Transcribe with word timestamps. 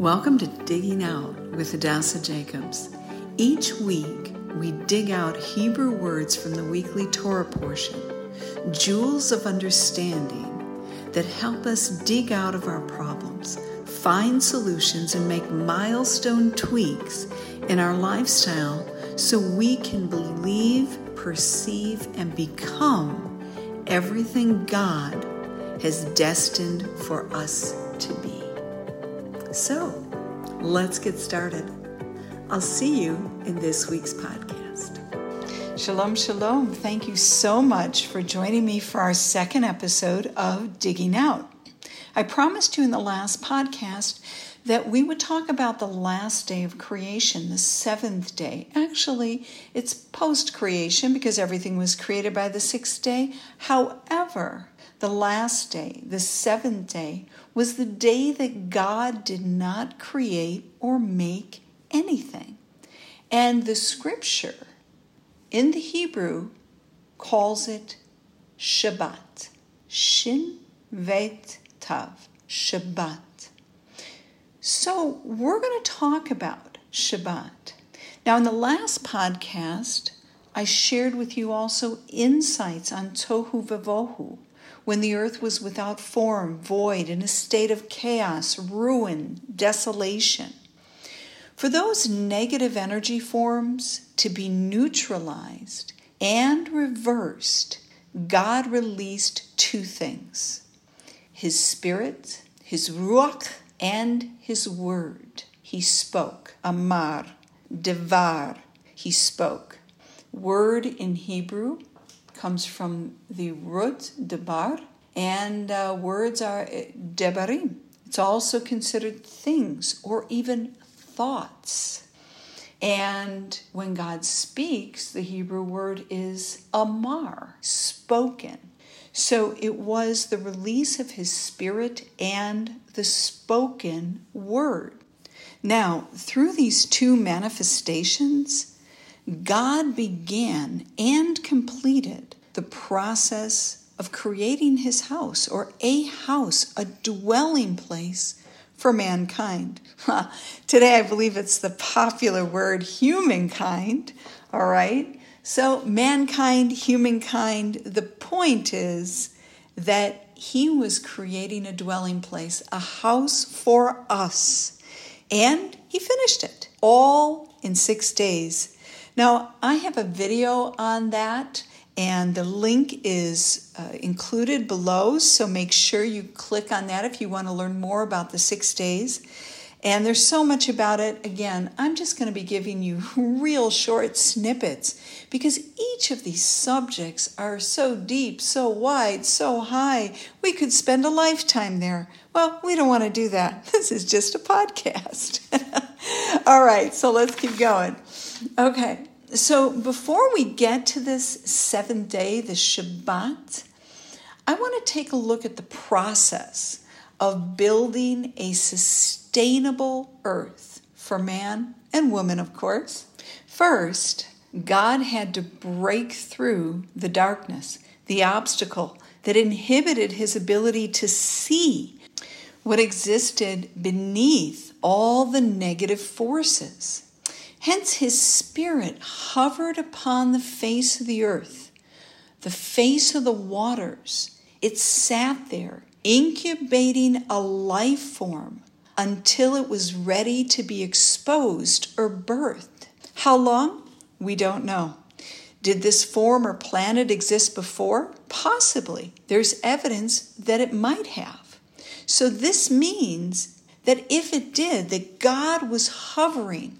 Welcome 0.00 0.38
to 0.38 0.46
Digging 0.46 1.04
Out 1.04 1.38
with 1.50 1.74
Adasa 1.78 2.24
Jacobs. 2.24 2.88
Each 3.36 3.74
week, 3.74 4.32
we 4.54 4.72
dig 4.72 5.10
out 5.10 5.36
Hebrew 5.36 5.94
words 5.94 6.34
from 6.34 6.54
the 6.54 6.64
weekly 6.64 7.04
Torah 7.08 7.44
portion, 7.44 8.00
jewels 8.72 9.30
of 9.30 9.44
understanding 9.44 10.86
that 11.12 11.26
help 11.26 11.66
us 11.66 11.90
dig 11.90 12.32
out 12.32 12.54
of 12.54 12.66
our 12.66 12.80
problems, 12.80 13.58
find 13.84 14.42
solutions, 14.42 15.14
and 15.14 15.28
make 15.28 15.50
milestone 15.50 16.52
tweaks 16.52 17.26
in 17.68 17.78
our 17.78 17.92
lifestyle 17.92 18.82
so 19.18 19.38
we 19.38 19.76
can 19.76 20.06
believe, 20.06 20.98
perceive, 21.14 22.08
and 22.16 22.34
become 22.34 23.38
everything 23.86 24.64
God 24.64 25.26
has 25.82 26.06
destined 26.14 26.88
for 27.00 27.30
us 27.36 27.74
to 27.98 28.14
be. 28.22 28.29
So, 29.52 29.88
let's 30.60 31.00
get 31.00 31.18
started. 31.18 31.68
I'll 32.50 32.60
see 32.60 33.02
you 33.02 33.14
in 33.46 33.56
this 33.56 33.90
week's 33.90 34.14
podcast. 34.14 35.00
Shalom, 35.76 36.14
shalom. 36.14 36.72
Thank 36.72 37.08
you 37.08 37.16
so 37.16 37.60
much 37.60 38.06
for 38.06 38.22
joining 38.22 38.64
me 38.64 38.78
for 38.78 39.00
our 39.00 39.12
second 39.12 39.64
episode 39.64 40.28
of 40.36 40.78
Digging 40.78 41.16
Out. 41.16 41.52
I 42.14 42.22
promised 42.22 42.78
you 42.78 42.84
in 42.84 42.92
the 42.92 43.00
last 43.00 43.42
podcast 43.42 44.20
that 44.64 44.88
we 44.88 45.02
would 45.02 45.18
talk 45.18 45.48
about 45.48 45.80
the 45.80 45.88
last 45.88 46.46
day 46.46 46.62
of 46.62 46.78
creation, 46.78 47.50
the 47.50 47.58
seventh 47.58 48.36
day. 48.36 48.68
Actually, 48.76 49.46
it's 49.74 49.94
post 49.94 50.54
creation 50.54 51.12
because 51.12 51.40
everything 51.40 51.76
was 51.76 51.96
created 51.96 52.32
by 52.32 52.48
the 52.48 52.60
sixth 52.60 53.02
day. 53.02 53.32
However, 53.58 54.68
the 55.00 55.08
last 55.08 55.72
day, 55.72 56.02
the 56.06 56.20
seventh 56.20 56.92
day, 56.92 57.26
was 57.54 57.76
the 57.76 57.86
day 57.86 58.32
that 58.32 58.70
God 58.70 59.24
did 59.24 59.44
not 59.44 59.98
create 59.98 60.72
or 60.78 60.98
make 60.98 61.62
anything. 61.90 62.58
And 63.30 63.66
the 63.66 63.74
scripture 63.74 64.66
in 65.50 65.72
the 65.72 65.80
Hebrew 65.80 66.50
calls 67.18 67.68
it 67.68 67.96
Shabbat. 68.58 69.48
Shin 69.88 70.58
Vet 70.92 71.58
Tav. 71.80 72.28
Shabbat. 72.48 73.48
So 74.60 75.20
we're 75.24 75.60
going 75.60 75.82
to 75.82 75.90
talk 75.90 76.30
about 76.30 76.78
Shabbat. 76.92 77.72
Now, 78.26 78.36
in 78.36 78.42
the 78.42 78.52
last 78.52 79.02
podcast, 79.02 80.10
I 80.54 80.64
shared 80.64 81.14
with 81.14 81.36
you 81.36 81.52
also 81.52 81.98
insights 82.08 82.92
on 82.92 83.10
Tohu 83.10 83.64
Vavohu, 83.64 84.38
when 84.90 85.00
the 85.00 85.14
earth 85.14 85.40
was 85.40 85.60
without 85.60 86.00
form, 86.00 86.58
void, 86.58 87.08
in 87.08 87.22
a 87.22 87.28
state 87.28 87.70
of 87.70 87.88
chaos, 87.88 88.58
ruin, 88.58 89.40
desolation. 89.54 90.52
For 91.54 91.68
those 91.68 92.08
negative 92.08 92.76
energy 92.76 93.20
forms 93.20 94.00
to 94.16 94.28
be 94.28 94.48
neutralized 94.48 95.92
and 96.20 96.68
reversed, 96.70 97.78
God 98.26 98.66
released 98.66 99.56
two 99.56 99.84
things 99.84 100.62
His 101.32 101.56
Spirit, 101.56 102.42
His 102.64 102.90
Ruach, 102.90 103.60
and 103.78 104.36
His 104.40 104.68
Word. 104.68 105.44
He 105.62 105.80
spoke. 105.80 106.56
Amar, 106.64 107.26
Devar, 107.70 108.56
He 108.92 109.12
spoke. 109.12 109.78
Word 110.32 110.84
in 110.84 111.14
Hebrew 111.14 111.78
comes 112.40 112.64
from 112.64 113.14
the 113.28 113.52
root 113.52 114.12
debar, 114.26 114.80
and 115.14 115.70
uh, 115.70 115.94
words 116.00 116.40
are 116.40 116.66
eh, 116.70 116.86
debarim. 117.14 117.74
It's 118.06 118.18
also 118.18 118.58
considered 118.58 119.26
things 119.26 120.00
or 120.02 120.24
even 120.30 120.68
thoughts. 120.96 122.08
And 122.80 123.60
when 123.72 123.92
God 123.92 124.24
speaks, 124.24 125.12
the 125.12 125.20
Hebrew 125.20 125.62
word 125.62 126.06
is 126.08 126.64
amar, 126.72 127.56
spoken. 127.60 128.58
So 129.12 129.54
it 129.60 129.74
was 129.74 130.26
the 130.26 130.38
release 130.38 130.98
of 130.98 131.12
his 131.12 131.30
spirit 131.30 132.08
and 132.18 132.80
the 132.94 133.04
spoken 133.04 134.24
word. 134.32 134.94
Now, 135.62 136.08
through 136.14 136.54
these 136.54 136.86
two 136.86 137.16
manifestations, 137.16 138.78
God 139.44 139.94
began 139.94 140.86
and 140.98 141.42
completed 141.44 142.29
the 142.54 142.62
process 142.62 143.84
of 143.98 144.12
creating 144.12 144.78
his 144.78 145.08
house 145.08 145.46
or 145.46 145.72
a 145.80 146.04
house, 146.04 146.72
a 146.76 146.84
dwelling 146.84 147.76
place 147.76 148.42
for 148.74 148.92
mankind. 148.92 149.80
Today, 150.66 150.98
I 150.98 151.02
believe 151.02 151.36
it's 151.36 151.58
the 151.58 151.70
popular 151.70 152.44
word 152.44 152.82
humankind, 152.82 154.14
all 154.52 154.66
right? 154.66 155.20
So, 155.42 155.84
mankind, 155.84 156.72
humankind, 156.72 157.74
the 157.84 158.02
point 158.02 158.72
is 158.72 159.36
that 159.76 160.28
he 160.34 160.70
was 160.70 160.98
creating 160.98 161.66
a 161.66 161.72
dwelling 161.72 162.22
place, 162.22 162.62
a 162.72 162.78
house 162.78 163.44
for 163.44 164.04
us, 164.08 164.78
and 165.30 165.76
he 165.88 165.98
finished 165.98 166.42
it 166.42 166.68
all 166.80 167.54
in 167.62 167.74
six 167.74 168.12
days. 168.12 168.76
Now, 169.16 169.54
I 169.62 169.74
have 169.74 169.98
a 169.98 170.04
video 170.04 170.74
on 170.78 171.10
that, 171.10 171.64
and 172.00 172.34
the 172.34 172.44
link 172.44 173.02
is 173.04 173.70
uh, 173.78 173.90
included 173.92 174.66
below, 174.66 175.18
so 175.18 175.46
make 175.46 175.70
sure 175.70 176.02
you 176.02 176.22
click 176.22 176.72
on 176.72 176.86
that 176.86 177.04
if 177.04 177.20
you 177.20 177.28
want 177.28 177.46
to 177.46 177.52
learn 177.52 177.78
more 177.78 178.00
about 178.00 178.30
the 178.30 178.38
six 178.38 178.72
days. 178.72 179.20
And 179.84 180.06
there's 180.06 180.26
so 180.26 180.42
much 180.42 180.70
about 180.70 180.98
it. 180.98 181.26
Again, 181.26 181.70
I'm 181.76 181.94
just 181.94 182.18
going 182.18 182.28
to 182.28 182.32
be 182.32 182.42
giving 182.42 182.82
you 182.82 183.02
real 183.18 183.68
short 183.68 184.16
snippets 184.16 185.26
because 185.28 185.58
each 185.78 186.10
of 186.10 186.24
these 186.24 186.42
subjects 186.42 187.34
are 187.36 187.60
so 187.60 187.96
deep, 187.96 188.40
so 188.40 188.66
wide, 188.70 189.26
so 189.26 189.60
high. 189.60 190.14
We 190.40 190.54
could 190.54 190.72
spend 190.72 191.04
a 191.04 191.10
lifetime 191.10 191.80
there. 191.80 192.08
Well, 192.34 192.60
we 192.64 192.76
don't 192.76 192.88
want 192.88 193.04
to 193.04 193.10
do 193.10 193.28
that. 193.28 193.68
This 193.72 193.92
is 193.92 194.06
just 194.06 194.34
a 194.34 194.38
podcast. 194.38 195.40
All 196.46 196.64
right, 196.64 196.94
so 196.94 197.10
let's 197.10 197.34
keep 197.34 197.58
going. 197.58 197.94
Okay, 198.58 199.00
so 199.34 199.70
before 199.70 200.32
we 200.34 200.44
get 200.44 200.86
to 200.86 201.00
this 201.00 201.24
seventh 201.44 202.08
day, 202.08 202.40
the 202.40 202.54
Shabbat, 202.54 203.64
I 204.46 204.54
want 204.54 204.84
to 204.84 204.92
take 204.92 205.12
a 205.12 205.16
look 205.16 205.44
at 205.44 205.56
the 205.56 205.62
process 205.62 206.84
of 207.20 207.56
building 207.56 208.32
a 208.36 208.52
sustainable 208.52 210.18
earth 210.24 210.80
for 210.94 211.18
man 211.18 211.74
and 211.92 212.10
woman, 212.10 212.38
of 212.40 212.54
course. 212.54 213.06
First, 213.46 214.26
God 214.64 215.02
had 215.02 215.34
to 215.34 215.42
break 215.42 216.12
through 216.12 216.84
the 216.96 217.08
darkness, 217.08 217.78
the 218.06 218.24
obstacle 218.24 218.98
that 219.22 219.36
inhibited 219.36 220.12
his 220.12 220.34
ability 220.34 220.88
to 220.88 221.06
see 221.06 222.00
what 222.62 222.80
existed 222.80 223.68
beneath 223.80 224.72
all 224.82 225.26
the 225.26 225.40
negative 225.40 226.00
forces. 226.00 227.09
Hence, 227.60 227.94
his 227.94 228.20
spirit 228.20 228.98
hovered 229.00 229.76
upon 229.76 230.32
the 230.32 230.40
face 230.40 231.00
of 231.00 231.06
the 231.06 231.24
earth, 231.24 231.70
the 232.40 232.50
face 232.50 233.14
of 233.14 233.24
the 233.24 233.32
waters. 233.32 234.40
It 234.62 234.78
sat 234.78 235.50
there 235.50 235.84
incubating 236.02 237.24
a 237.28 237.38
life 237.38 238.00
form 238.00 238.62
until 238.96 239.54
it 239.54 239.68
was 239.68 239.94
ready 239.94 240.42
to 240.44 240.62
be 240.62 240.82
exposed 240.82 241.92
or 241.98 242.08
birthed. 242.08 242.86
How 243.16 243.36
long? 243.36 243.90
We 244.18 244.36
don't 244.36 244.64
know. 244.64 244.96
Did 245.62 245.82
this 245.82 246.02
form 246.02 246.46
or 246.46 246.54
planet 246.54 247.10
exist 247.10 247.54
before? 247.54 248.14
Possibly. 248.30 249.12
There's 249.28 249.60
evidence 249.62 250.20
that 250.38 250.60
it 250.60 250.72
might 250.72 251.08
have. 251.08 251.58
So 252.06 252.30
this 252.30 252.70
means 252.70 253.60
that 253.84 254.04
if 254.08 254.32
it 254.32 254.54
did, 254.54 254.88
that 254.88 255.20
God 255.20 255.68
was 255.68 256.14
hovering, 256.14 256.79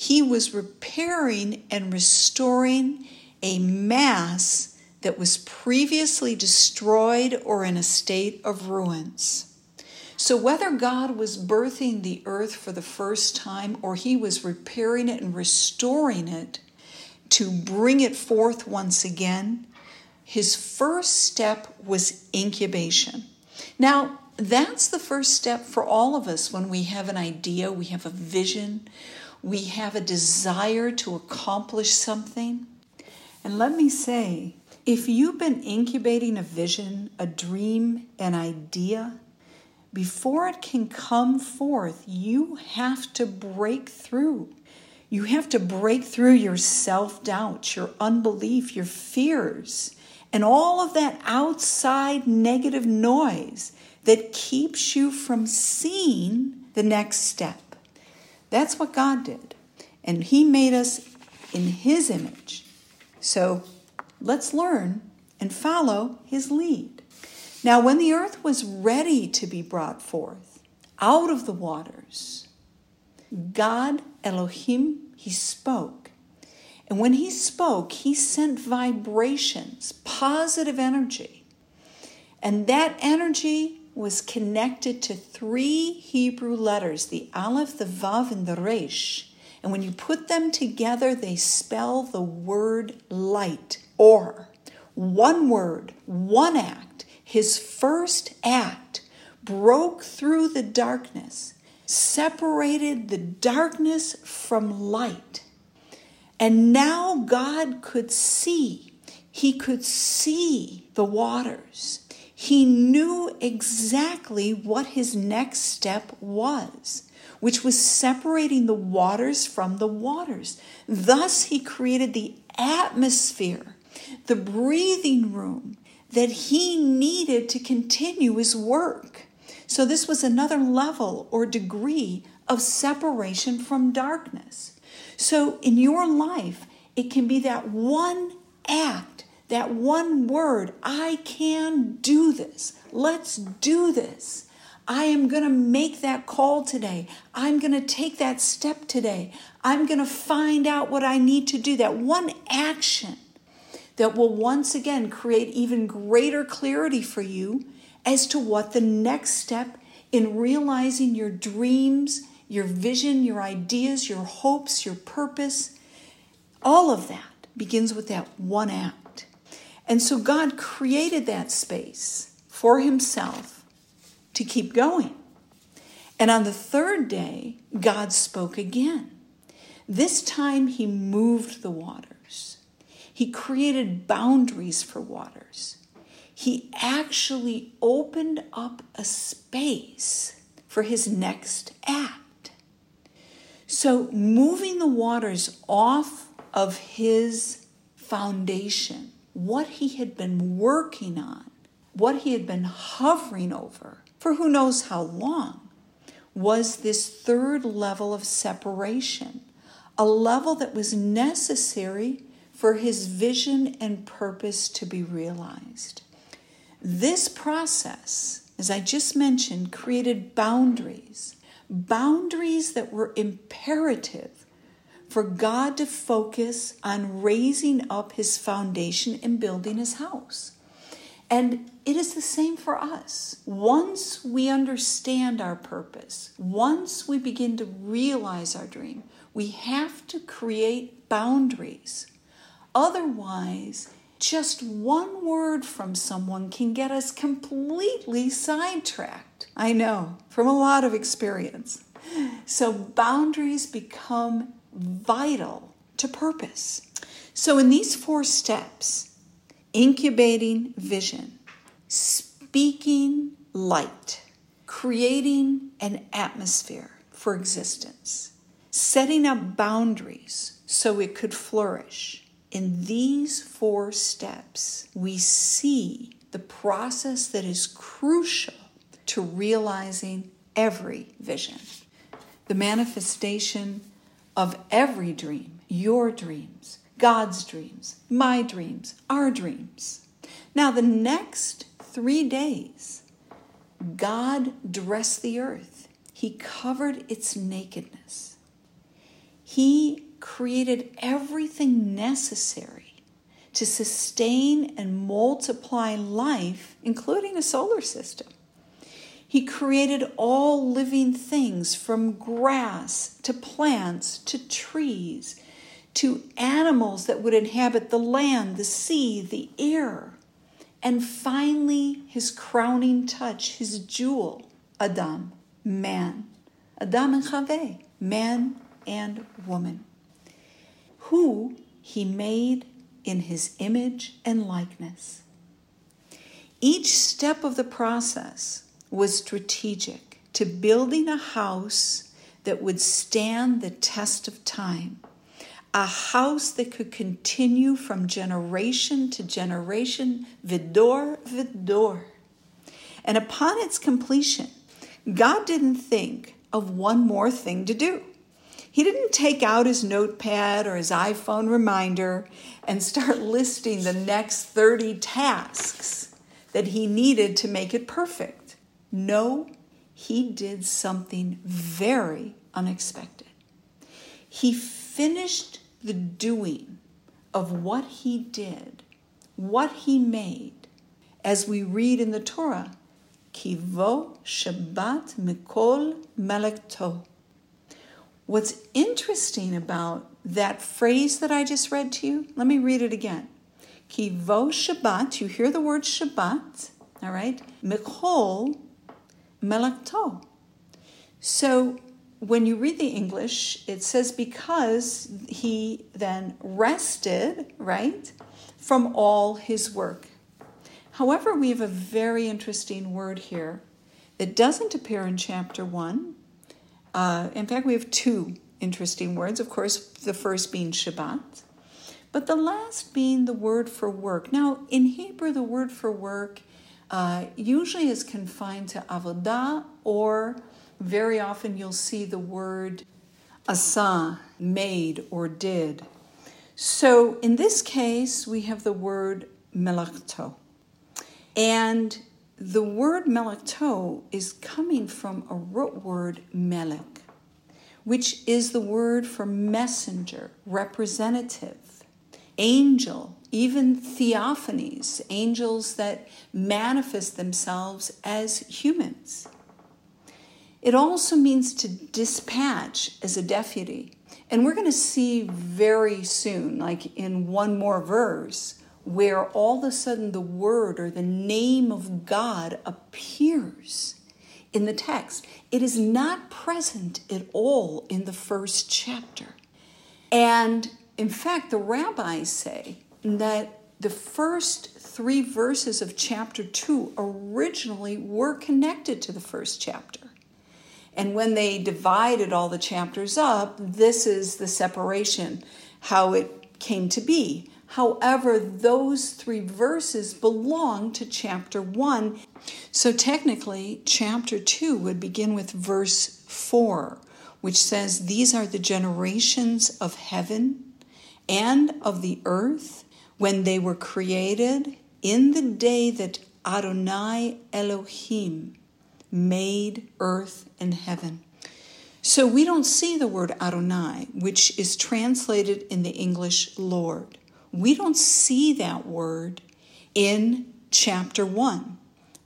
He 0.00 0.22
was 0.22 0.54
repairing 0.54 1.64
and 1.72 1.92
restoring 1.92 3.08
a 3.42 3.58
mass 3.58 4.78
that 5.00 5.18
was 5.18 5.38
previously 5.38 6.36
destroyed 6.36 7.42
or 7.44 7.64
in 7.64 7.76
a 7.76 7.82
state 7.82 8.40
of 8.44 8.68
ruins. 8.68 9.56
So, 10.16 10.36
whether 10.36 10.70
God 10.70 11.16
was 11.16 11.36
birthing 11.36 12.04
the 12.04 12.22
earth 12.26 12.54
for 12.54 12.70
the 12.70 12.80
first 12.80 13.34
time 13.34 13.76
or 13.82 13.96
he 13.96 14.16
was 14.16 14.44
repairing 14.44 15.08
it 15.08 15.20
and 15.20 15.34
restoring 15.34 16.28
it 16.28 16.60
to 17.30 17.50
bring 17.50 17.98
it 17.98 18.14
forth 18.14 18.68
once 18.68 19.04
again, 19.04 19.66
his 20.22 20.54
first 20.54 21.24
step 21.24 21.74
was 21.84 22.24
incubation. 22.32 23.24
Now, 23.80 24.20
that's 24.36 24.86
the 24.86 25.00
first 25.00 25.34
step 25.34 25.64
for 25.64 25.84
all 25.84 26.14
of 26.14 26.28
us 26.28 26.52
when 26.52 26.68
we 26.68 26.84
have 26.84 27.08
an 27.08 27.16
idea, 27.16 27.72
we 27.72 27.86
have 27.86 28.06
a 28.06 28.10
vision, 28.10 28.88
we 29.42 29.64
have 29.64 29.94
a 29.94 30.00
desire 30.00 30.90
to 30.90 31.14
accomplish 31.14 31.92
something. 31.92 32.66
And 33.44 33.58
let 33.58 33.76
me 33.76 33.88
say, 33.88 34.56
if 34.84 35.08
you've 35.08 35.38
been 35.38 35.62
incubating 35.62 36.36
a 36.36 36.42
vision, 36.42 37.10
a 37.18 37.26
dream, 37.26 38.06
an 38.18 38.34
idea, 38.34 39.18
before 39.92 40.48
it 40.48 40.60
can 40.60 40.88
come 40.88 41.38
forth, 41.38 42.04
you 42.06 42.56
have 42.56 43.12
to 43.14 43.26
break 43.26 43.88
through. 43.88 44.54
You 45.10 45.24
have 45.24 45.48
to 45.50 45.58
break 45.58 46.04
through 46.04 46.34
your 46.34 46.56
self 46.56 47.24
doubt, 47.24 47.74
your 47.76 47.90
unbelief, 48.00 48.76
your 48.76 48.84
fears, 48.84 49.94
and 50.32 50.44
all 50.44 50.80
of 50.80 50.94
that 50.94 51.20
outside 51.24 52.26
negative 52.26 52.84
noise 52.84 53.72
that 54.04 54.32
keeps 54.32 54.94
you 54.94 55.10
from 55.10 55.46
seeing 55.46 56.64
the 56.74 56.82
next 56.82 57.20
step. 57.20 57.67
That's 58.50 58.78
what 58.78 58.92
God 58.92 59.24
did. 59.24 59.54
And 60.04 60.24
He 60.24 60.44
made 60.44 60.72
us 60.72 61.08
in 61.52 61.68
His 61.68 62.10
image. 62.10 62.66
So 63.20 63.62
let's 64.20 64.54
learn 64.54 65.02
and 65.40 65.52
follow 65.52 66.18
His 66.24 66.50
lead. 66.50 67.02
Now, 67.64 67.80
when 67.80 67.98
the 67.98 68.12
earth 68.12 68.42
was 68.44 68.64
ready 68.64 69.26
to 69.28 69.46
be 69.46 69.62
brought 69.62 70.00
forth 70.00 70.62
out 71.00 71.30
of 71.30 71.46
the 71.46 71.52
waters, 71.52 72.48
God, 73.52 74.02
Elohim, 74.24 75.12
He 75.16 75.30
spoke. 75.30 76.10
And 76.86 76.98
when 76.98 77.14
He 77.14 77.30
spoke, 77.30 77.92
He 77.92 78.14
sent 78.14 78.58
vibrations, 78.58 79.92
positive 79.92 80.78
energy. 80.78 81.44
And 82.42 82.66
that 82.68 82.96
energy 83.00 83.77
was 83.98 84.22
connected 84.22 85.02
to 85.02 85.12
three 85.12 85.90
Hebrew 85.92 86.54
letters 86.54 87.06
the 87.06 87.28
Aleph, 87.34 87.78
the 87.78 87.84
Vav, 87.84 88.30
and 88.30 88.46
the 88.46 88.54
Resh. 88.54 89.28
And 89.60 89.72
when 89.72 89.82
you 89.82 89.90
put 89.90 90.28
them 90.28 90.52
together, 90.52 91.16
they 91.16 91.34
spell 91.34 92.04
the 92.04 92.22
word 92.22 93.02
light 93.10 93.84
or 93.96 94.50
one 94.94 95.50
word, 95.50 95.94
one 96.06 96.56
act. 96.56 97.06
His 97.24 97.58
first 97.58 98.34
act 98.44 99.00
broke 99.42 100.04
through 100.04 100.50
the 100.50 100.62
darkness, 100.62 101.54
separated 101.84 103.08
the 103.08 103.18
darkness 103.18 104.14
from 104.22 104.80
light. 104.80 105.42
And 106.38 106.72
now 106.72 107.24
God 107.26 107.82
could 107.82 108.12
see. 108.12 108.92
He 109.28 109.58
could 109.58 109.84
see 109.84 110.88
the 110.94 111.04
waters. 111.04 112.07
He 112.40 112.64
knew 112.64 113.36
exactly 113.40 114.54
what 114.54 114.86
his 114.86 115.16
next 115.16 115.58
step 115.58 116.12
was, 116.20 117.02
which 117.40 117.64
was 117.64 117.76
separating 117.76 118.66
the 118.66 118.74
waters 118.74 119.44
from 119.44 119.78
the 119.78 119.88
waters. 119.88 120.60
Thus, 120.86 121.46
he 121.46 121.58
created 121.58 122.14
the 122.14 122.36
atmosphere, 122.56 123.74
the 124.26 124.36
breathing 124.36 125.32
room 125.32 125.78
that 126.12 126.28
he 126.28 126.80
needed 126.80 127.48
to 127.48 127.58
continue 127.58 128.36
his 128.36 128.54
work. 128.54 129.26
So, 129.66 129.84
this 129.84 130.06
was 130.06 130.22
another 130.22 130.58
level 130.58 131.26
or 131.32 131.44
degree 131.44 132.22
of 132.46 132.62
separation 132.62 133.58
from 133.58 133.90
darkness. 133.90 134.78
So, 135.16 135.58
in 135.60 135.76
your 135.76 136.06
life, 136.06 136.66
it 136.94 137.10
can 137.10 137.26
be 137.26 137.40
that 137.40 137.68
one 137.70 138.34
act 138.68 139.24
that 139.48 139.70
one 139.70 140.26
word, 140.26 140.72
I 140.82 141.20
can 141.24 141.96
do 141.96 142.32
this. 142.32 142.74
Let's 142.92 143.36
do 143.36 143.92
this. 143.92 144.46
I 144.86 145.04
am 145.04 145.28
going 145.28 145.42
to 145.42 145.50
make 145.50 146.00
that 146.00 146.26
call 146.26 146.64
today. 146.64 147.08
I'm 147.34 147.58
going 147.58 147.72
to 147.72 147.80
take 147.80 148.18
that 148.18 148.40
step 148.40 148.88
today. 148.88 149.32
I'm 149.62 149.86
going 149.86 149.98
to 149.98 150.06
find 150.06 150.66
out 150.66 150.90
what 150.90 151.04
I 151.04 151.18
need 151.18 151.46
to 151.48 151.58
do. 151.58 151.76
That 151.76 151.96
one 151.96 152.32
action 152.50 153.18
that 153.96 154.14
will 154.14 154.34
once 154.34 154.74
again 154.74 155.10
create 155.10 155.48
even 155.48 155.86
greater 155.86 156.44
clarity 156.44 157.02
for 157.02 157.20
you 157.20 157.66
as 158.06 158.26
to 158.28 158.38
what 158.38 158.72
the 158.72 158.80
next 158.80 159.32
step 159.32 159.78
in 160.10 160.36
realizing 160.36 161.14
your 161.14 161.30
dreams, 161.30 162.22
your 162.48 162.64
vision, 162.64 163.24
your 163.24 163.42
ideas, 163.42 164.08
your 164.08 164.24
hopes, 164.24 164.86
your 164.86 164.94
purpose, 164.94 165.78
all 166.62 166.90
of 166.90 167.08
that 167.08 167.46
begins 167.56 167.92
with 167.92 168.08
that 168.08 168.26
one 168.38 168.70
act. 168.70 169.07
And 169.88 170.02
so 170.02 170.18
God 170.18 170.58
created 170.58 171.24
that 171.26 171.50
space 171.50 172.36
for 172.46 172.80
himself 172.80 173.64
to 174.34 174.44
keep 174.44 174.74
going. 174.74 175.14
And 176.18 176.30
on 176.30 176.44
the 176.44 176.52
third 176.52 177.08
day, 177.08 177.56
God 177.80 178.12
spoke 178.12 178.58
again. 178.58 179.10
This 179.88 180.20
time, 180.20 180.66
he 180.66 180.86
moved 180.86 181.62
the 181.62 181.70
waters. 181.70 182.58
He 183.12 183.30
created 183.30 184.06
boundaries 184.06 184.82
for 184.82 185.00
waters. 185.00 185.78
He 186.34 186.70
actually 186.74 187.72
opened 187.80 188.44
up 188.52 188.82
a 188.94 189.04
space 189.04 190.40
for 190.66 190.82
his 190.82 191.08
next 191.08 191.72
act. 191.86 192.50
So, 193.66 194.10
moving 194.12 194.78
the 194.78 194.86
waters 194.86 195.60
off 195.68 196.28
of 196.52 196.76
his 196.76 197.66
foundation 197.96 199.12
what 199.38 199.68
he 199.68 199.96
had 199.98 200.16
been 200.16 200.58
working 200.58 201.16
on, 201.16 201.48
what 201.92 202.22
he 202.22 202.32
had 202.32 202.44
been 202.44 202.64
hovering 202.64 203.52
over 203.52 203.98
for 204.18 204.34
who 204.34 204.48
knows 204.48 204.88
how 204.88 205.00
long, 205.00 205.68
was 206.34 206.78
this 206.78 207.08
third 207.08 207.64
level 207.64 208.12
of 208.12 208.24
separation, 208.24 209.40
a 209.96 210.04
level 210.04 210.56
that 210.56 210.74
was 210.74 210.92
necessary 210.92 212.24
for 212.52 212.74
his 212.74 213.06
vision 213.06 213.76
and 213.80 214.04
purpose 214.06 214.68
to 214.68 214.84
be 214.84 215.04
realized. 215.04 216.02
This 216.82 217.28
process, 217.28 218.50
as 218.58 218.72
I 218.72 218.80
just 218.80 219.14
mentioned, 219.14 219.70
created 219.70 220.34
boundaries, 220.34 221.36
boundaries 221.70 222.72
that 222.72 222.92
were 222.92 223.12
imperative 223.14 224.37
for 225.08 225.22
God 225.22 225.76
to 225.78 225.86
focus 225.86 226.74
on 226.82 227.22
raising 227.22 227.90
up 227.90 228.12
his 228.12 228.36
foundation 228.38 229.18
and 229.22 229.40
building 229.40 229.78
his 229.78 229.94
house. 229.94 230.52
And 231.30 231.70
it 231.84 231.96
is 231.96 232.14
the 232.14 232.22
same 232.22 232.56
for 232.56 232.78
us. 232.78 233.36
Once 233.44 234.24
we 234.24 234.48
understand 234.48 235.40
our 235.40 235.56
purpose, 235.56 236.32
once 236.38 237.06
we 237.06 237.18
begin 237.18 237.56
to 237.58 237.64
realize 237.64 238.56
our 238.56 238.66
dream, 238.66 239.02
we 239.34 239.48
have 239.48 240.06
to 240.06 240.20
create 240.20 241.08
boundaries. 241.08 242.06
Otherwise, 242.74 243.90
just 244.18 244.62
one 244.62 245.24
word 245.24 245.64
from 245.64 245.94
someone 245.94 246.50
can 246.50 246.72
get 246.72 246.90
us 246.90 247.12
completely 247.12 248.30
sidetracked. 248.30 249.48
I 249.56 249.72
know 249.72 250.16
from 250.28 250.46
a 250.46 250.58
lot 250.58 250.82
of 250.82 250.94
experience. 250.94 251.84
So, 252.46 252.72
boundaries 252.72 253.66
become 253.66 254.54
vital 254.78 255.74
to 255.96 256.08
purpose. 256.08 256.82
So, 257.34 257.58
in 257.58 257.70
these 257.70 257.94
four 257.94 258.24
steps 258.24 259.16
incubating 259.72 260.74
vision, 260.76 261.38
speaking 261.88 263.32
light, 263.52 264.22
creating 264.66 265.70
an 265.80 266.06
atmosphere 266.12 266.90
for 267.10 267.34
existence, 267.34 268.32
setting 268.70 269.26
up 269.26 269.56
boundaries 269.56 270.60
so 270.66 271.00
it 271.00 271.14
could 271.14 271.34
flourish. 271.34 272.24
In 272.50 272.84
these 272.84 273.42
four 273.42 273.92
steps, 273.92 274.88
we 274.94 275.18
see 275.18 276.16
the 276.30 276.38
process 276.38 277.26
that 277.28 277.44
is 277.44 277.66
crucial 277.66 278.54
to 279.06 279.22
realizing 279.22 280.30
every 280.56 281.14
vision. 281.20 281.58
The 282.46 282.54
manifestation 282.54 283.82
of 284.38 284.56
every 284.70 285.12
dream, 285.12 285.58
your 285.66 286.12
dreams, 286.12 286.78
God's 286.96 287.42
dreams, 287.42 287.96
my 288.08 288.40
dreams, 288.40 288.94
our 289.10 289.32
dreams. 289.32 290.06
Now, 290.54 290.70
the 290.70 290.80
next 290.80 291.64
three 291.82 292.22
days, 292.22 293.02
God 293.96 294.52
dressed 294.70 295.22
the 295.22 295.40
earth, 295.40 295.88
He 296.12 296.36
covered 296.38 297.04
its 297.10 297.34
nakedness. 297.34 298.36
He 299.42 300.04
created 300.20 300.96
everything 300.98 301.96
necessary 301.96 303.02
to 303.54 303.66
sustain 303.66 304.72
and 304.78 305.08
multiply 305.08 305.96
life, 305.96 306.76
including 306.84 307.36
a 307.36 307.42
solar 307.42 307.80
system. 307.80 308.28
He 309.30 309.44
created 309.44 310.10
all 310.16 310.72
living 310.72 311.12
things 311.12 311.74
from 311.74 312.12
grass 312.12 313.18
to 313.22 313.34
plants 313.34 314.16
to 314.20 314.38
trees 314.48 315.38
to 315.94 316.22
animals 316.38 317.04
that 317.06 317.22
would 317.22 317.34
inhabit 317.34 317.90
the 317.90 317.98
land, 317.98 318.56
the 318.56 318.64
sea, 318.64 319.20
the 319.20 319.50
air. 319.58 320.14
And 320.82 321.04
finally, 321.04 322.04
his 322.06 322.30
crowning 322.30 323.06
touch, 323.06 323.56
his 323.56 323.80
jewel, 323.80 324.48
Adam, 324.80 325.32
man. 325.62 326.24
Adam 326.80 327.14
and 327.14 327.24
Chava, 327.24 327.82
man 328.00 328.56
and 328.86 329.26
woman, 329.46 329.84
who 330.98 331.56
he 331.82 332.04
made 332.04 332.64
in 333.04 333.22
his 333.22 333.56
image 333.58 334.14
and 334.24 334.46
likeness. 334.46 335.22
Each 336.60 336.96
step 336.96 337.44
of 337.44 337.56
the 337.56 337.64
process 337.64 338.62
was 338.90 339.18
strategic 339.18 340.20
to 340.32 340.44
building 340.44 341.08
a 341.08 341.16
house 341.16 342.12
that 342.44 342.62
would 342.62 342.80
stand 342.80 343.60
the 343.60 343.70
test 343.70 344.28
of 344.28 344.44
time, 344.44 345.00
a 345.74 345.86
house 345.86 346.50
that 346.52 346.72
could 346.72 346.90
continue 346.90 347.76
from 347.76 348.06
generation 348.06 349.10
to 349.10 349.22
generation, 349.22 350.26
vidor 350.46 351.18
vidor. 351.26 352.04
And 353.04 353.16
upon 353.16 353.58
its 353.58 353.78
completion, 353.78 354.48
God 355.12 355.46
didn't 355.46 355.76
think 355.76 356.34
of 356.52 356.70
one 356.70 357.00
more 357.00 357.30
thing 357.30 357.64
to 357.66 357.74
do. 357.74 358.02
He 358.70 358.84
didn't 358.84 359.12
take 359.12 359.42
out 359.42 359.66
his 359.66 359.82
notepad 359.82 360.66
or 360.66 360.76
his 360.76 360.90
iPhone 360.90 361.50
reminder 361.50 362.28
and 362.66 362.82
start 362.82 363.18
listing 363.18 363.82
the 363.82 363.92
next 363.92 364.44
30 364.44 364.98
tasks 364.98 366.14
that 366.52 366.68
he 366.68 366.86
needed 366.86 367.36
to 367.38 367.48
make 367.48 367.74
it 367.74 367.88
perfect. 367.88 368.37
No, 368.90 369.48
he 369.92 370.30
did 370.30 370.64
something 370.64 371.38
very 371.44 372.34
unexpected. 372.54 373.28
He 374.28 374.52
finished 374.52 375.60
the 375.82 375.94
doing 375.94 376.78
of 377.34 377.52
what 377.52 377.84
he 377.84 378.18
did, 378.18 378.82
what 379.36 379.72
he 379.72 379.98
made, 379.98 380.66
as 381.24 381.48
we 381.48 381.62
read 381.62 382.00
in 382.00 382.10
the 382.10 382.20
Torah, 382.20 382.72
Kivo 383.32 384.16
Shabbat 384.24 385.14
Mikol 385.16 386.06
Melekto. 386.18 387.04
What's 388.26 388.54
interesting 388.74 389.54
about 389.54 390.10
that 390.24 390.60
phrase 390.60 391.20
that 391.20 391.30
I 391.30 391.44
just 391.44 391.70
read 391.70 391.92
to 391.92 392.06
you, 392.06 392.26
let 392.36 392.46
me 392.46 392.58
read 392.58 392.82
it 392.82 392.92
again. 392.92 393.28
Kivo 393.88 394.50
Shabbat, 394.50 395.20
you 395.20 395.26
hear 395.28 395.50
the 395.50 395.60
word 395.60 395.82
Shabbat, 395.82 396.70
all 397.02 397.10
right? 397.10 397.40
Mikol 397.64 398.58
Melekto. 399.42 400.22
So 401.20 401.78
when 402.20 402.46
you 402.46 402.56
read 402.56 402.78
the 402.78 402.88
English, 402.88 403.68
it 403.68 403.82
says 403.82 404.12
because 404.12 405.08
he 405.28 405.86
then 405.92 406.36
rested, 406.40 407.52
right, 407.58 408.12
from 408.56 408.94
all 408.94 409.34
his 409.34 409.72
work. 409.74 410.06
However, 410.92 411.34
we 411.34 411.50
have 411.50 411.60
a 411.60 411.66
very 411.66 412.28
interesting 412.28 412.92
word 412.92 413.18
here 413.18 413.62
that 414.18 414.34
doesn't 414.34 414.74
appear 414.74 415.06
in 415.06 415.16
chapter 415.16 415.64
1 415.64 416.16
uh, 416.94 417.30
in 417.34 417.46
fact, 417.46 417.66
we 417.66 417.72
have 417.74 417.90
two 417.90 418.34
interesting 418.60 419.14
words. 419.14 419.40
Of 419.40 419.48
course, 419.48 419.88
the 419.88 420.14
first 420.14 420.50
being 420.50 420.72
Shabbat, 420.72 421.42
but 422.12 422.26
the 422.26 422.36
last 422.36 422.92
being 422.94 423.24
the 423.24 423.32
word 423.32 423.68
for 423.68 423.90
work. 423.90 424.32
Now, 424.32 424.60
in 424.68 424.86
Hebrew, 424.86 425.32
the 425.32 425.42
word 425.42 425.70
for 425.70 425.92
work 425.92 426.40
uh, 426.90 427.26
usually 427.36 427.88
is 427.88 428.02
confined 428.02 428.68
to 428.70 428.84
avodah, 428.88 429.64
or 429.84 430.36
very 430.80 431.20
often 431.20 431.56
you'll 431.56 431.72
see 431.72 432.04
the 432.04 432.18
word 432.18 432.84
asa, 433.48 434.20
made 434.38 435.04
or 435.10 435.28
did. 435.28 435.82
So 436.54 437.18
in 437.20 437.36
this 437.36 437.62
case, 437.62 438.26
we 438.26 438.42
have 438.42 438.64
the 438.64 438.72
word 438.72 439.28
melakto. 439.54 440.34
And 441.36 441.98
the 442.36 442.62
word 442.62 443.04
melekto 443.04 444.02
is 444.12 444.32
coming 444.32 444.86
from 444.88 445.24
a 445.30 445.34
root 445.34 445.82
word 445.84 446.22
melek, 446.32 447.02
which 447.84 448.22
is 448.26 448.52
the 448.52 448.60
word 448.60 449.06
for 449.06 449.26
messenger, 449.26 450.30
representative, 450.46 451.84
angel, 452.38 453.17
even 453.30 453.76
theophanies, 453.76 455.00
angels 455.10 455.74
that 455.74 456.08
manifest 456.32 457.16
themselves 457.16 457.98
as 458.04 458.40
humans. 458.40 459.28
It 460.60 460.74
also 460.74 461.16
means 461.16 461.54
to 461.54 461.68
dispatch 461.68 462.96
as 463.02 463.16
a 463.16 463.22
deputy. 463.22 463.92
And 464.30 464.44
we're 464.44 464.54
going 464.54 464.66
to 464.66 464.72
see 464.72 465.22
very 465.22 466.04
soon, 466.04 466.58
like 466.58 466.96
in 466.96 467.28
one 467.28 467.58
more 467.58 467.80
verse, 467.80 468.60
where 468.84 469.26
all 469.28 469.58
of 469.58 469.64
a 469.64 469.72
sudden 469.72 470.12
the 470.12 470.20
word 470.20 470.80
or 470.80 470.90
the 470.90 471.02
name 471.02 471.70
of 471.70 472.04
God 472.04 472.58
appears 472.64 473.96
in 474.52 474.64
the 474.64 474.72
text. 474.72 475.26
It 475.52 475.62
is 475.62 475.78
not 475.78 476.30
present 476.30 477.00
at 477.10 477.26
all 477.32 477.86
in 477.88 478.04
the 478.04 478.12
first 478.12 478.70
chapter. 478.70 479.36
And 480.10 480.70
in 480.96 481.08
fact, 481.08 481.50
the 481.50 481.58
rabbis 481.58 482.30
say 482.30 482.78
that 483.02 483.60
the 483.80 483.90
first 483.90 484.76
three 484.78 485.22
verses 485.22 485.80
of 485.80 485.96
chapter 485.96 486.42
2 486.42 486.94
originally 486.98 487.96
were 487.96 488.34
connected 488.34 489.00
to 489.02 489.12
the 489.12 489.20
first 489.20 489.60
chapter. 489.60 490.08
And 490.94 491.14
when 491.14 491.34
they 491.34 491.58
divided 491.58 492.32
all 492.32 492.48
the 492.48 492.58
chapters 492.58 493.16
up, 493.16 493.56
this 493.60 494.04
is 494.04 494.36
the 494.36 494.48
separation, 494.48 495.44
how 495.80 496.12
it 496.12 496.58
came 496.58 496.88
to 496.88 497.00
be. 497.00 497.50
However, 497.72 498.40
those 498.40 499.10
three 499.10 499.40
verses 499.40 500.12
belong 500.14 500.90
to 500.94 501.06
chapter 501.06 501.62
1. 501.62 502.18
So 502.72 502.92
technically, 502.92 503.82
chapter 503.84 504.40
2 504.40 504.76
would 504.78 504.98
begin 504.98 505.34
with 505.34 505.52
verse 505.52 506.24
4, 506.26 506.98
which 507.42 507.56
says, 507.56 508.06
These 508.06 508.34
are 508.34 508.46
the 508.46 508.58
generations 508.58 509.76
of 509.78 509.94
heaven 509.96 510.64
and 511.28 511.74
of 511.82 512.02
the 512.02 512.20
earth 512.24 512.84
when 513.18 513.44
they 513.44 513.58
were 513.58 513.74
created 513.74 514.76
in 515.02 515.32
the 515.32 515.42
day 515.42 515.90
that 515.90 516.18
Adonai 516.46 517.38
Elohim 517.52 518.54
made 519.10 519.88
earth 520.00 520.48
and 520.58 520.74
heaven. 520.74 521.20
So 522.00 522.26
we 522.26 522.44
don't 522.44 522.64
see 522.64 522.96
the 522.96 523.08
word 523.08 523.32
Adonai, 523.40 524.08
which 524.14 524.58
is 524.58 524.76
translated 524.76 525.64
in 525.68 525.82
the 525.82 525.90
English 525.90 526.56
Lord. 526.58 527.18
We 527.52 527.74
don't 527.74 527.96
see 527.96 528.52
that 528.54 528.86
word 528.86 529.42
in 529.94 530.52
chapter 530.70 531.26
1. 531.26 531.76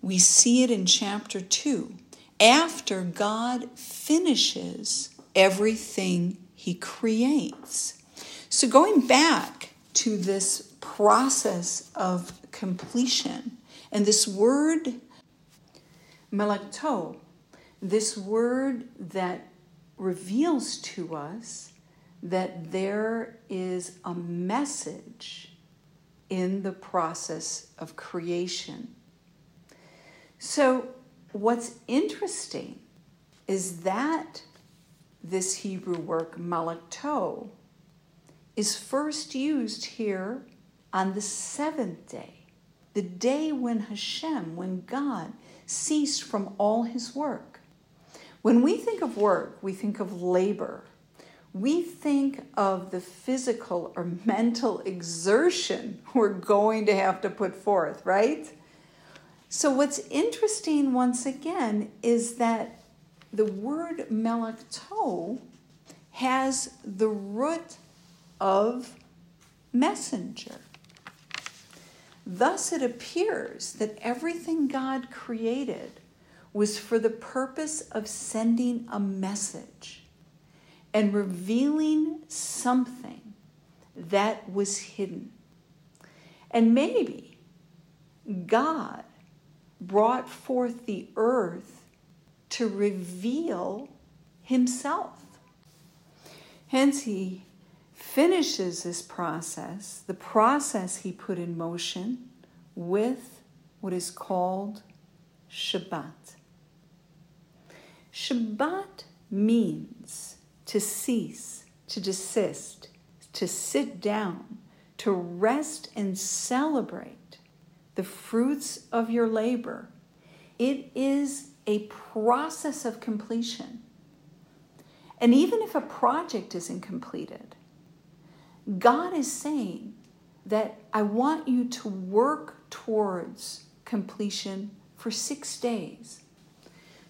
We 0.02 0.18
see 0.18 0.62
it 0.62 0.70
in 0.70 0.86
chapter 0.86 1.40
2 1.40 1.94
after 2.40 3.02
God 3.02 3.70
finishes 3.78 5.10
everything 5.34 6.36
he 6.54 6.74
creates. 6.74 8.02
So, 8.48 8.68
going 8.68 9.06
back 9.06 9.70
to 9.94 10.16
this 10.16 10.71
process 10.82 11.90
of 11.94 12.32
completion, 12.50 13.56
and 13.90 14.04
this 14.04 14.28
word, 14.28 14.92
melekto, 16.30 17.16
this 17.80 18.18
word 18.18 18.88
that 18.98 19.48
reveals 19.96 20.78
to 20.78 21.16
us 21.16 21.72
that 22.22 22.70
there 22.70 23.38
is 23.48 23.98
a 24.04 24.14
message 24.14 25.56
in 26.28 26.62
the 26.62 26.72
process 26.72 27.68
of 27.78 27.96
creation. 27.96 28.94
So, 30.38 30.88
what's 31.32 31.76
interesting 31.88 32.80
is 33.46 33.80
that 33.80 34.42
this 35.22 35.56
Hebrew 35.56 35.98
work, 35.98 36.38
malakto, 36.38 37.48
is 38.56 38.76
first 38.76 39.34
used 39.34 39.84
here 39.84 40.42
on 40.92 41.14
the 41.14 41.20
seventh 41.20 42.08
day, 42.10 42.46
the 42.94 43.02
day 43.02 43.52
when 43.52 43.80
Hashem, 43.80 44.56
when 44.56 44.82
God 44.82 45.32
ceased 45.66 46.22
from 46.22 46.54
all 46.58 46.82
his 46.82 47.14
work. 47.14 47.60
When 48.42 48.62
we 48.62 48.76
think 48.76 49.02
of 49.02 49.16
work, 49.16 49.58
we 49.62 49.72
think 49.72 50.00
of 50.00 50.20
labor 50.20 50.84
we 51.52 51.82
think 51.82 52.46
of 52.56 52.90
the 52.90 53.00
physical 53.00 53.92
or 53.94 54.10
mental 54.24 54.80
exertion 54.80 56.00
we're 56.14 56.32
going 56.32 56.86
to 56.86 56.94
have 56.94 57.20
to 57.22 57.30
put 57.30 57.54
forth, 57.54 58.04
right? 58.04 58.50
So, 59.48 59.70
what's 59.70 59.98
interesting 60.10 60.94
once 60.94 61.26
again 61.26 61.90
is 62.02 62.36
that 62.36 62.80
the 63.32 63.44
word 63.44 64.06
melekto 64.10 65.40
has 66.12 66.74
the 66.84 67.08
root 67.08 67.76
of 68.40 68.94
messenger. 69.72 70.56
Thus, 72.26 72.72
it 72.72 72.82
appears 72.82 73.72
that 73.74 73.98
everything 74.00 74.68
God 74.68 75.10
created 75.10 76.00
was 76.52 76.78
for 76.78 76.98
the 76.98 77.10
purpose 77.10 77.80
of 77.92 78.06
sending 78.06 78.86
a 78.90 79.00
message 79.00 80.04
and 80.94 81.12
revealing 81.12 82.20
something 82.28 83.34
that 83.96 84.50
was 84.50 84.78
hidden. 84.78 85.32
And 86.50 86.74
maybe 86.74 87.38
God 88.46 89.04
brought 89.80 90.28
forth 90.28 90.86
the 90.86 91.08
earth 91.16 91.82
to 92.50 92.68
reveal 92.68 93.88
himself. 94.42 95.18
Hence, 96.68 97.02
he 97.02 97.44
finishes 98.02 98.82
this 98.82 99.00
process, 99.00 100.02
the 100.06 100.12
process 100.12 100.98
he 100.98 101.12
put 101.12 101.38
in 101.38 101.56
motion, 101.56 102.18
with 102.74 103.40
what 103.80 103.92
is 103.92 104.10
called 104.10 104.82
Shabbat. 105.50 106.34
Shabbat 108.12 109.04
means 109.30 110.36
to 110.66 110.80
cease, 110.80 111.64
to 111.86 112.00
desist, 112.00 112.88
to 113.32 113.46
sit 113.46 114.00
down, 114.00 114.58
to 114.98 115.12
rest 115.12 115.88
and 115.94 116.18
celebrate 116.18 117.38
the 117.94 118.04
fruits 118.04 118.80
of 118.90 119.10
your 119.10 119.28
labor. 119.28 119.88
It 120.58 120.90
is 120.94 121.50
a 121.66 121.86
process 121.86 122.84
of 122.84 123.00
completion. 123.00 123.82
And 125.18 125.32
even 125.32 125.62
if 125.62 125.76
a 125.76 125.80
project 125.80 126.54
isn't 126.56 126.80
completed, 126.80 127.54
God 128.78 129.14
is 129.14 129.30
saying 129.30 129.94
that 130.46 130.78
I 130.92 131.02
want 131.02 131.48
you 131.48 131.68
to 131.68 131.88
work 131.88 132.68
towards 132.70 133.64
completion 133.84 134.70
for 134.96 135.10
six 135.10 135.58
days. 135.58 136.20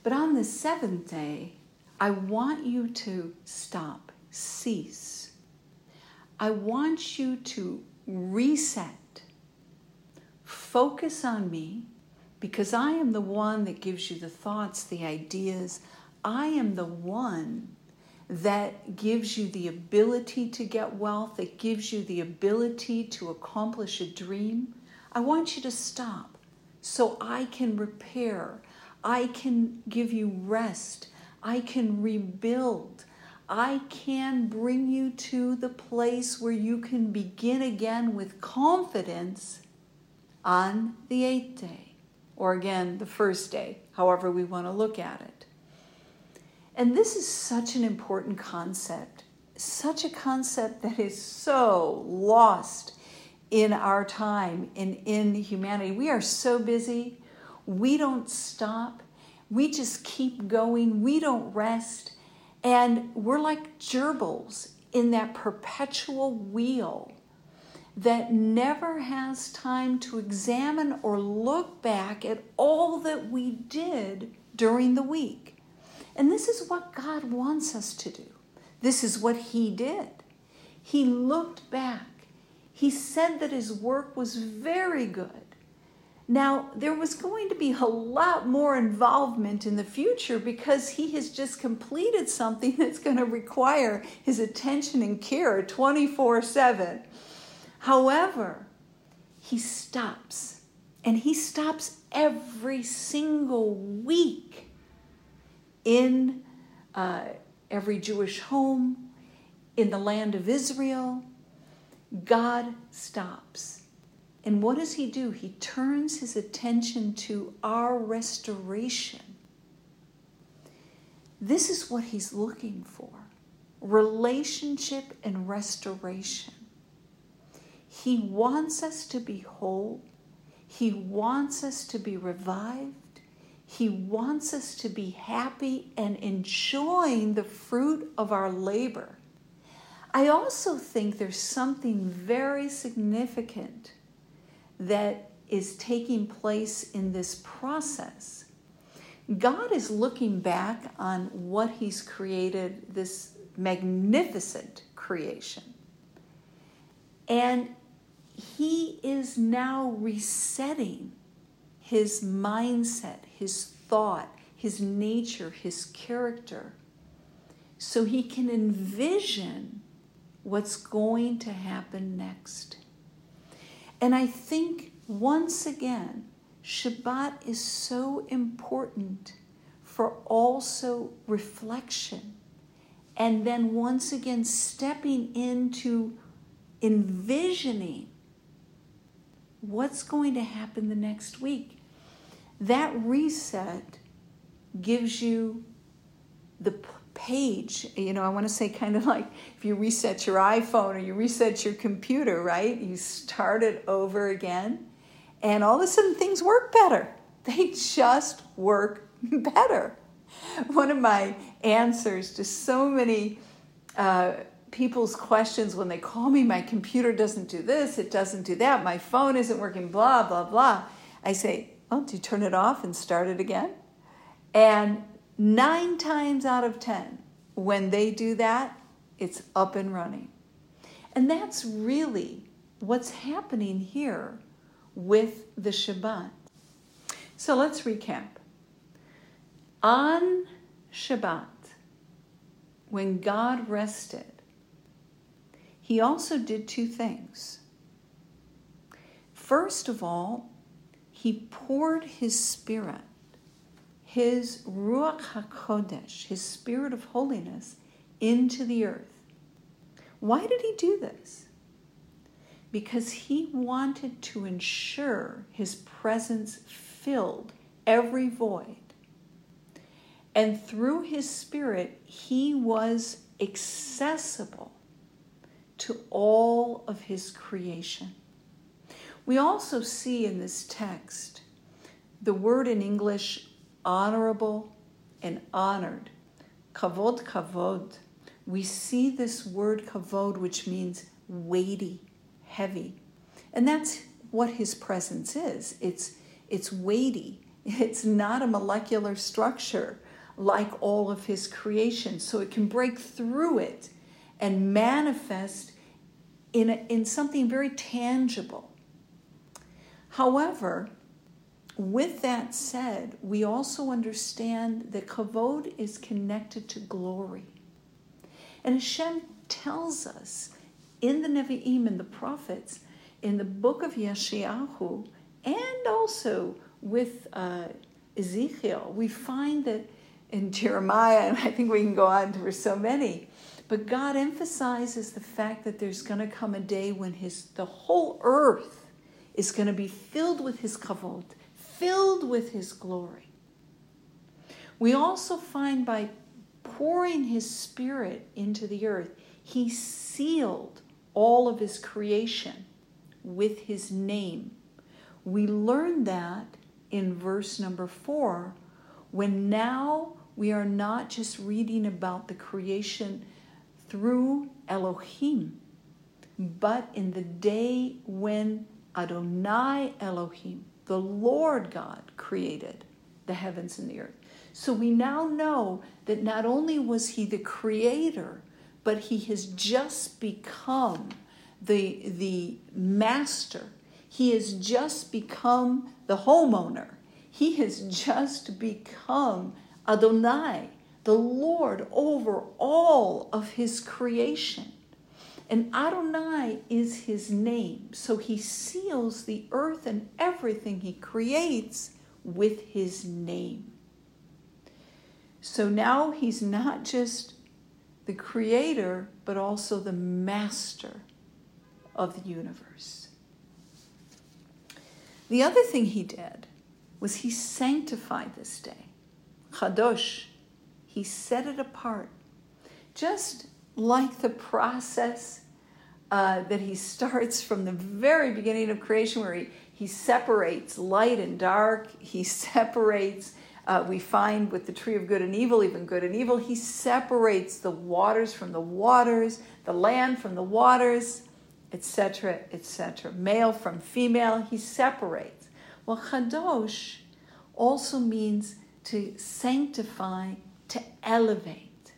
But 0.02 0.12
on 0.12 0.35
the 0.35 0.44
seventh 0.44 1.11
day, 1.11 1.54
I 2.00 2.11
want 2.11 2.66
you 2.66 2.88
to 2.88 3.35
stop, 3.44 4.12
cease. 4.30 5.32
I 6.40 6.50
want 6.50 7.18
you 7.18 7.37
to 7.37 7.85
reset, 8.06 9.23
focus 10.44 11.25
on 11.25 11.50
me, 11.50 11.87
because 12.40 12.75
I 12.75 12.90
am 12.90 13.12
the 13.12 13.21
one 13.21 13.64
that 13.66 13.80
gives 13.80 14.11
you 14.11 14.18
the 14.18 14.28
thoughts, 14.28 14.82
the 14.82 15.04
ideas. 15.04 15.80
I 16.25 16.47
am 16.47 16.75
the 16.75 16.85
one 16.85 17.76
that 18.29 18.97
gives 18.97 19.37
you 19.37 19.49
the 19.49 19.69
ability 19.69 20.49
to 20.50 20.64
get 20.64 20.97
wealth, 20.97 21.37
that 21.37 21.59
gives 21.59 21.93
you 21.93 22.02
the 22.05 22.21
ability 22.21 23.05
to 23.05 23.31
accomplish 23.31 24.00
a 24.00 24.07
dream. 24.07 24.75
I 25.12 25.21
want 25.21 25.57
you 25.57 25.62
to 25.62 25.71
stop 25.71 26.38
so 26.81 27.17
I 27.21 27.45
can 27.47 27.76
repair. 27.76 28.62
I 29.05 29.26
can 29.29 29.83
give 29.88 30.12
you 30.12 30.33
rest. 30.45 31.09
I 31.43 31.61
can 31.61 32.02
rebuild. 32.02 33.05
I 33.49 33.81
can 33.91 34.47
bring 34.47 34.88
you 34.88 35.11
to 35.11 35.57
the 35.57 35.69
place 35.69 36.41
where 36.41 36.52
you 36.52 36.79
can 36.79 37.12
begin 37.12 37.61
again 37.61 38.14
with 38.14 38.41
confidence 38.41 39.61
on 40.45 40.97
the 41.09 41.25
eighth 41.25 41.61
day, 41.61 41.95
or 42.37 42.52
again, 42.52 42.99
the 42.99 43.07
first 43.07 43.52
day, 43.52 43.79
however 43.93 44.31
we 44.31 44.45
want 44.45 44.67
to 44.67 44.71
look 44.71 44.99
at 44.99 45.21
it. 45.21 45.41
And 46.75 46.97
this 46.97 47.17
is 47.17 47.29
such 47.29 47.76
an 47.76 47.85
important 47.85 48.38
concept, 48.38 49.25
such 49.57 50.05
a 50.05 50.09
concept 50.09 50.83
that 50.83 50.99
is 50.99 51.21
so 51.21 52.05
lost 52.07 52.95
in 53.50 53.73
our 53.73 54.05
time 54.05 54.71
and 54.76 54.99
in 55.05 55.35
humanity. 55.35 55.93
We 55.93 56.09
are 56.09 56.23
so 56.23 56.59
busy, 56.59 57.21
we 57.67 57.97
don't 57.97 58.29
stop 58.31 59.02
we 59.52 59.71
just 59.71 60.02
keep 60.02 60.49
going, 60.49 61.02
we 61.02 61.21
don't 61.21 61.52
rest, 61.52 62.12
and 62.64 63.14
we're 63.14 63.38
like 63.38 63.79
gerbils 63.79 64.71
in 64.93 65.11
that 65.11 65.35
perpetual 65.35 66.33
wheel 66.35 67.12
that 67.95 68.33
never 68.33 69.00
has 69.00 69.52
time 69.52 69.99
to 69.99 70.19
examine 70.19 70.99
or 71.02 71.21
look 71.21 71.83
back 71.83 72.25
at 72.25 72.43
all 72.57 72.99
that 73.00 73.31
we 73.31 73.50
did 73.50 74.35
during 74.57 74.95
the 74.95 75.02
week. 75.02 75.41
And 76.14 76.31
this 76.31 76.49
is 76.49 76.69
what 76.69 76.95
God 76.95 77.25
wants 77.25 77.75
us 77.75 77.95
to 77.95 78.11
do. 78.11 78.26
This 78.81 79.02
is 79.02 79.19
what 79.19 79.37
He 79.37 79.71
did. 79.71 80.09
He 80.83 81.04
looked 81.04 81.71
back. 81.71 82.07
He 82.73 82.90
said 82.90 83.38
that 83.40 83.52
His 83.52 83.73
work 83.73 84.16
was 84.16 84.37
very 84.37 85.07
good. 85.07 85.42
Now, 86.28 86.71
there 86.75 86.95
was 86.95 87.14
going 87.14 87.49
to 87.49 87.54
be 87.54 87.73
a 87.73 87.85
lot 87.85 88.49
more 88.49 88.76
involvement 88.76 89.66
in 89.66 89.76
the 89.76 89.85
future 89.85 90.38
because 90.38 90.88
he 90.88 91.12
has 91.12 91.31
just 91.31 91.61
completed 91.61 92.28
something 92.28 92.76
that's 92.78 92.99
going 92.99 93.19
to 93.19 93.25
require 93.25 94.02
his 94.23 94.38
attention 94.38 95.03
and 95.03 95.20
care 95.20 95.62
24 95.62 96.42
7. 96.42 97.03
However, 97.81 98.66
he 99.38 99.59
stops, 99.59 100.61
and 101.05 101.18
he 101.18 101.35
stops 101.35 101.98
every 102.12 102.83
single 102.83 103.75
week 103.75 104.71
in 105.85 106.42
uh, 106.95 107.25
every 107.71 107.99
Jewish 107.99 108.40
home, 108.40 109.11
in 109.77 109.90
the 109.90 109.99
land 109.99 110.35
of 110.35 110.49
Israel. 110.49 111.23
God 112.25 112.75
stops 112.90 113.83
and 114.45 114.62
what 114.62 114.77
does 114.77 114.95
he 114.95 115.11
do? 115.11 115.31
He 115.31 115.51
turns 115.61 116.18
his 116.18 116.37
attention 116.37 117.14
to 117.14 117.55
our 117.62 117.97
restoration. 117.97 119.21
This 121.40 121.71
is 121.71 121.90
what 121.90 122.05
he's 122.05 122.33
looking 122.33 122.85
for 122.85 123.11
relationship 123.81 125.05
and 125.25 125.49
restoration. 125.49 126.55
He 127.88 128.18
wants 128.18 128.83
us 128.83 129.07
to 129.09 129.18
be 129.18 129.40
whole, 129.40 130.03
he 130.66 130.92
wants 130.92 131.62
us 131.64 131.85
to 131.88 131.99
be 131.99 132.16
revived. 132.16 132.95
He 133.72 133.88
wants 133.88 134.52
us 134.52 134.74
to 134.76 134.90
be 134.90 135.11
happy 135.11 135.92
and 135.96 136.16
enjoying 136.18 137.32
the 137.32 137.42
fruit 137.42 138.12
of 138.18 138.30
our 138.30 138.52
labor. 138.52 139.16
I 140.12 140.28
also 140.28 140.76
think 140.76 141.16
there's 141.16 141.38
something 141.38 142.04
very 142.04 142.68
significant 142.68 143.92
that 144.78 145.30
is 145.48 145.74
taking 145.78 146.26
place 146.26 146.90
in 146.90 147.14
this 147.14 147.40
process. 147.42 148.44
God 149.38 149.72
is 149.72 149.90
looking 149.90 150.40
back 150.40 150.92
on 150.98 151.28
what 151.32 151.70
He's 151.70 152.02
created, 152.02 152.94
this 152.94 153.38
magnificent 153.56 154.82
creation. 154.96 155.62
And 157.26 157.74
He 158.35 159.00
is 159.02 159.38
now 159.38 159.96
resetting 159.98 161.12
His 161.80 162.22
mindset, 162.22 163.20
His 163.42 163.64
thought, 163.64 164.33
His 164.55 164.81
nature, 164.81 165.50
His 165.50 165.87
character, 165.87 166.74
so 167.76 168.05
He 168.05 168.22
can 168.22 168.48
envision 168.48 169.81
what's 170.44 170.76
going 170.76 171.40
to 171.40 171.52
happen 171.52 172.16
next. 172.16 172.76
And 174.00 174.14
I 174.14 174.26
think 174.26 174.92
once 175.09 175.66
again, 175.66 176.26
Shabbat 176.62 177.44
is 177.44 177.61
so 177.61 178.26
important 178.28 179.33
for 179.83 180.18
also 180.26 181.11
reflection. 181.26 182.35
And 183.16 183.44
then 183.44 183.74
once 183.74 184.12
again, 184.12 184.44
stepping 184.44 185.35
into 185.35 186.16
envisioning 186.81 188.07
what's 189.61 190.05
going 190.05 190.35
to 190.35 190.42
happen 190.42 190.88
the 190.88 190.94
next 190.94 191.40
week. 191.40 191.82
That 192.62 192.94
reset 193.05 193.98
gives 194.81 195.20
you 195.20 195.64
the 196.61 196.79
page. 197.12 197.88
You 197.96 198.12
know, 198.12 198.22
I 198.22 198.29
want 198.29 198.46
to 198.46 198.53
say 198.53 198.68
kind 198.68 198.94
of 198.94 199.05
like 199.05 199.27
if 199.57 199.64
you 199.64 199.75
reset 199.75 200.29
your 200.29 200.37
iPhone 200.37 200.94
or 200.94 200.98
you 200.98 201.14
reset 201.14 201.64
your 201.64 201.75
computer, 201.75 202.40
right? 202.40 202.81
You 202.81 202.96
start 202.96 203.64
it 203.64 203.83
over 203.88 204.29
again, 204.29 204.87
and 205.42 205.64
all 205.64 205.75
of 205.75 205.83
a 205.83 205.88
sudden 205.88 206.14
things 206.14 206.42
work 206.42 206.72
better. 206.72 207.09
They 207.44 207.72
just 207.72 208.42
work 208.57 209.09
better. 209.22 209.98
One 210.68 210.92
of 210.92 210.98
my 210.98 211.35
answers 211.64 212.35
to 212.35 212.44
so 212.44 212.88
many 212.88 213.40
uh, 213.96 214.35
people's 214.70 215.16
questions 215.16 215.75
when 215.75 215.88
they 215.88 215.98
call 215.98 216.31
me, 216.31 216.44
my 216.44 216.62
computer 216.62 217.12
doesn't 217.12 217.48
do 217.48 217.61
this, 217.61 217.98
it 217.98 218.12
doesn't 218.12 218.44
do 218.44 218.55
that, 218.55 218.85
my 218.85 218.96
phone 218.96 219.37
isn't 219.37 219.59
working, 219.59 219.88
blah, 219.88 220.22
blah, 220.22 220.44
blah. 220.44 220.85
I 221.25 221.33
say, 221.33 221.71
Oh, 221.92 221.98
well, 221.98 222.07
do 222.07 222.14
you 222.14 222.22
turn 222.22 222.42
it 222.42 222.55
off 222.55 222.83
and 222.83 222.96
start 222.96 223.28
it 223.28 223.38
again? 223.38 223.70
And 224.55 225.05
Nine 225.38 225.98
times 225.98 226.44
out 226.44 226.62
of 226.62 226.78
10, 226.78 227.18
when 227.55 227.90
they 227.90 228.12
do 228.12 228.37
that, 228.37 228.78
it's 229.18 229.42
up 229.57 229.74
and 229.74 229.92
running. 229.92 230.28
And 231.14 231.28
that's 231.28 231.64
really 231.64 232.44
what's 232.78 233.11
happening 233.11 233.81
here 233.81 234.38
with 234.94 235.46
the 235.57 235.70
Shabbat. 235.70 236.31
So 237.37 237.57
let's 237.57 237.81
recap. 237.81 238.28
On 239.83 240.46
Shabbat, 240.92 241.46
when 242.88 243.20
God 243.20 243.68
rested, 243.68 244.42
he 245.81 246.00
also 246.00 246.38
did 246.38 246.68
two 246.68 246.87
things. 246.87 247.59
First 249.35 249.88
of 249.88 250.05
all, 250.05 250.52
he 251.22 251.46
poured 251.52 252.02
his 252.02 252.37
spirit 252.37 253.02
his 254.12 254.62
Ruach 254.66 255.20
HaKodesh, 255.20 256.26
his 256.26 256.42
spirit 256.42 256.92
of 256.92 257.04
holiness, 257.04 257.76
into 258.20 258.64
the 258.64 258.85
earth. 258.85 259.14
Why 260.18 260.46
did 260.46 260.61
he 260.61 260.74
do 260.76 260.98
this? 260.98 261.46
Because 262.72 263.12
he 263.12 263.48
wanted 263.54 264.20
to 264.20 264.44
ensure 264.44 265.46
his 265.50 265.76
presence 265.76 266.56
filled 266.66 267.52
every 267.87 268.28
void. 268.28 268.76
And 270.35 270.61
through 270.61 271.02
his 271.02 271.30
spirit, 271.30 272.02
he 272.04 272.52
was 272.52 273.18
accessible 273.40 274.72
to 275.78 276.00
all 276.11 276.85
of 276.87 277.02
his 277.02 277.30
creation. 277.30 278.14
We 279.24 279.38
also 279.38 279.82
see 279.82 280.26
in 280.26 280.38
this 280.38 280.66
text 280.68 281.42
the 282.20 282.35
word 282.35 282.66
in 282.66 282.82
English 282.82 283.46
honorable 283.85 284.76
and 285.22 285.40
honored, 285.52 286.11
kavod 286.74 287.24
kavod. 287.24 287.98
We 288.46 288.62
see 288.62 289.11
this 289.11 289.46
word 289.46 289.87
kavod, 289.87 290.37
which 290.37 290.66
means 290.66 291.06
weighty, 291.28 292.00
heavy. 292.44 293.00
And 293.52 293.66
that's 293.66 294.02
what 294.30 294.50
his 294.50 294.74
presence 294.74 295.37
is. 295.37 295.76
It's, 295.80 296.14
it's 296.48 296.72
weighty, 296.72 297.46
it's 297.64 298.04
not 298.04 298.42
a 298.42 298.46
molecular 298.46 299.14
structure 299.14 300.00
like 300.37 300.70
all 300.80 301.11
of 301.11 301.26
his 301.26 301.46
creation. 301.46 302.18
So 302.18 302.40
it 302.40 302.50
can 302.50 302.66
break 302.66 302.98
through 302.98 303.58
it 303.58 303.90
and 304.40 304.74
manifest 304.74 305.72
in, 306.52 306.70
a, 306.70 306.85
in 306.88 307.04
something 307.04 307.48
very 307.48 307.70
tangible. 307.70 308.71
However, 310.12 310.90
with 311.79 312.20
that 312.20 312.55
said, 312.55 313.16
we 313.22 313.44
also 313.44 313.90
understand 313.90 314.88
that 314.92 315.07
kavod 315.07 315.72
is 315.79 315.96
connected 315.96 316.68
to 316.68 316.81
glory. 316.81 317.44
And 318.62 318.75
Hashem 318.75 319.22
tells 319.48 320.07
us 320.07 320.51
in 321.01 321.22
the 321.22 321.29
Nevi'im 321.29 321.87
and 321.87 321.98
the 321.98 322.05
prophets, 322.05 322.81
in 323.22 323.38
the 323.38 323.44
book 323.44 323.83
of 323.83 323.94
Yeshayahu, 323.94 325.09
and 325.46 325.87
also 325.88 326.57
with 326.83 327.27
uh, 327.33 327.68
Ezekiel, 328.14 328.92
we 328.94 329.09
find 329.09 329.64
that 329.64 329.88
in 330.31 330.53
Jeremiah, 330.53 331.29
and 331.29 331.38
I 331.38 331.51
think 331.51 331.72
we 331.72 331.81
can 331.81 331.94
go 331.94 332.07
on 332.07 332.35
for 332.35 332.53
so 332.53 332.77
many, 332.77 333.29
but 333.66 333.87
God 333.87 334.16
emphasizes 334.16 335.12
the 335.12 335.20
fact 335.20 335.64
that 335.64 335.79
there's 335.79 336.03
going 336.03 336.20
to 336.20 336.27
come 336.27 336.55
a 336.55 336.61
day 336.61 336.92
when 336.92 337.14
his 337.14 337.46
the 337.55 337.64
whole 337.64 338.20
earth 338.22 338.82
is 339.35 339.53
going 339.53 339.66
to 339.66 339.73
be 339.73 339.88
filled 339.88 340.42
with 340.42 340.61
his 340.61 340.77
kavod, 340.77 341.25
filled 341.55 342.29
with 342.29 342.53
his 342.53 342.73
glory. 342.73 343.29
We 344.79 344.92
also 344.92 345.37
find 345.37 345.87
by 345.87 346.11
pouring 346.62 347.25
his 347.25 347.49
spirit 347.49 348.29
into 348.35 348.66
the 348.66 348.87
earth, 348.87 349.11
he 349.42 349.68
sealed 349.68 350.81
all 351.14 351.49
of 351.49 351.61
his 351.61 351.79
creation 351.79 352.64
with 353.23 353.61
his 353.61 353.90
name. 353.90 354.53
We 355.25 355.47
learn 355.47 356.05
that 356.05 356.47
in 356.90 357.14
verse 357.14 357.59
number 357.59 357.87
four, 357.87 358.55
when 359.11 359.49
now 359.49 360.14
we 360.37 360.53
are 360.53 360.64
not 360.64 361.09
just 361.09 361.38
reading 361.38 361.87
about 361.87 362.29
the 362.29 362.35
creation 362.35 363.25
through 363.88 364.51
Elohim, 364.68 365.61
but 366.38 366.88
in 366.95 367.12
the 367.12 367.23
day 367.23 367.97
when 368.07 368.66
Adonai 368.96 369.94
Elohim, 370.00 370.64
the 370.87 370.98
Lord 370.98 371.70
God, 371.70 372.12
created 372.16 372.85
the 373.26 373.35
heavens 373.35 373.78
and 373.78 373.90
the 373.90 374.00
earth. 374.00 374.16
So 374.52 374.72
we 374.72 374.90
now 374.90 375.26
know 375.26 375.83
that 376.05 376.22
not 376.22 376.44
only 376.44 376.78
was 376.78 377.11
he 377.11 377.24
the 377.24 377.38
creator, 377.38 378.42
but 378.85 378.98
he 378.98 379.18
has 379.20 379.46
just 379.46 380.20
become 380.20 381.11
the, 381.61 382.02
the 382.05 382.59
master. 382.74 383.66
He 384.09 384.33
has 384.33 384.55
just 384.55 385.12
become 385.12 385.94
the 386.07 386.18
homeowner. 386.18 386.88
He 387.31 387.57
has 387.57 387.83
just 387.83 388.59
become 388.59 389.55
Adonai, 389.88 390.68
the 391.05 391.14
Lord 391.14 391.87
over 391.90 392.42
all 392.59 393.28
of 393.33 393.52
his 393.52 393.81
creation. 393.81 394.72
And 395.53 395.69
Adonai 395.75 396.61
is 396.71 397.05
his 397.05 397.31
name. 397.31 397.91
So 397.93 398.17
he 398.17 398.38
seals 398.38 399.27
the 399.27 399.45
earth 399.53 399.87
and 399.87 400.09
everything 400.19 400.81
he 400.81 400.95
creates 400.95 401.91
with 402.25 402.69
his 402.69 403.05
name. 403.05 403.71
So 405.43 405.69
now 405.69 406.11
he's 406.11 406.41
not 406.41 406.85
just 406.85 407.35
the 408.07 408.15
creator, 408.15 409.11
but 409.27 409.37
also 409.37 409.79
the 409.79 409.93
master 409.93 411.03
of 411.95 412.15
the 412.15 412.27
universe. 412.27 413.09
The 415.29 415.43
other 415.43 415.65
thing 415.65 415.85
he 415.85 416.03
did 416.03 416.47
was 416.99 417.17
he 417.17 417.31
sanctified 417.31 418.37
this 418.37 418.59
day. 418.59 418.87
Chadosh, 419.51 420.29
he 420.87 421.05
set 421.05 421.47
it 421.47 421.61
apart. 421.61 422.09
Just 422.95 423.49
like 423.77 424.21
the 424.21 424.31
process 424.31 425.41
uh, 426.12 426.42
that 426.42 426.61
he 426.61 426.75
starts 426.75 427.42
from 427.42 427.64
the 427.64 427.72
very 427.72 428.33
beginning 428.33 428.68
of 428.68 428.79
creation, 428.79 429.22
where 429.22 429.33
he, 429.33 429.48
he 429.72 429.87
separates 429.87 430.77
light 430.79 431.18
and 431.18 431.38
dark, 431.38 431.88
he 431.98 432.22
separates 432.46 433.33
uh, 433.66 433.85
we 433.88 433.98
find 433.98 434.51
with 434.51 434.66
the 434.66 434.72
tree 434.72 434.96
of 434.96 435.07
good 435.07 435.22
and 435.22 435.35
evil, 435.35 435.62
even 435.62 435.87
good 435.87 436.03
and 436.03 436.14
evil, 436.14 436.37
he 436.37 436.55
separates 436.55 437.59
the 437.59 437.70
waters 437.70 438.35
from 438.35 438.53
the 438.53 438.61
waters, 438.61 439.38
the 439.64 439.72
land 439.72 440.18
from 440.18 440.35
the 440.35 440.42
waters, 440.42 441.22
etc., 441.72 442.40
etc. 442.53 443.12
Male 443.12 443.53
from 443.53 443.79
female, 443.79 444.42
he 444.42 444.59
separates. 444.59 445.46
Well, 445.87 445.96
chadosh 446.11 446.96
also 447.55 448.01
means 448.01 448.57
to 448.85 449.14
sanctify, 449.16 450.35
to 450.68 450.83
elevate. 451.05 451.92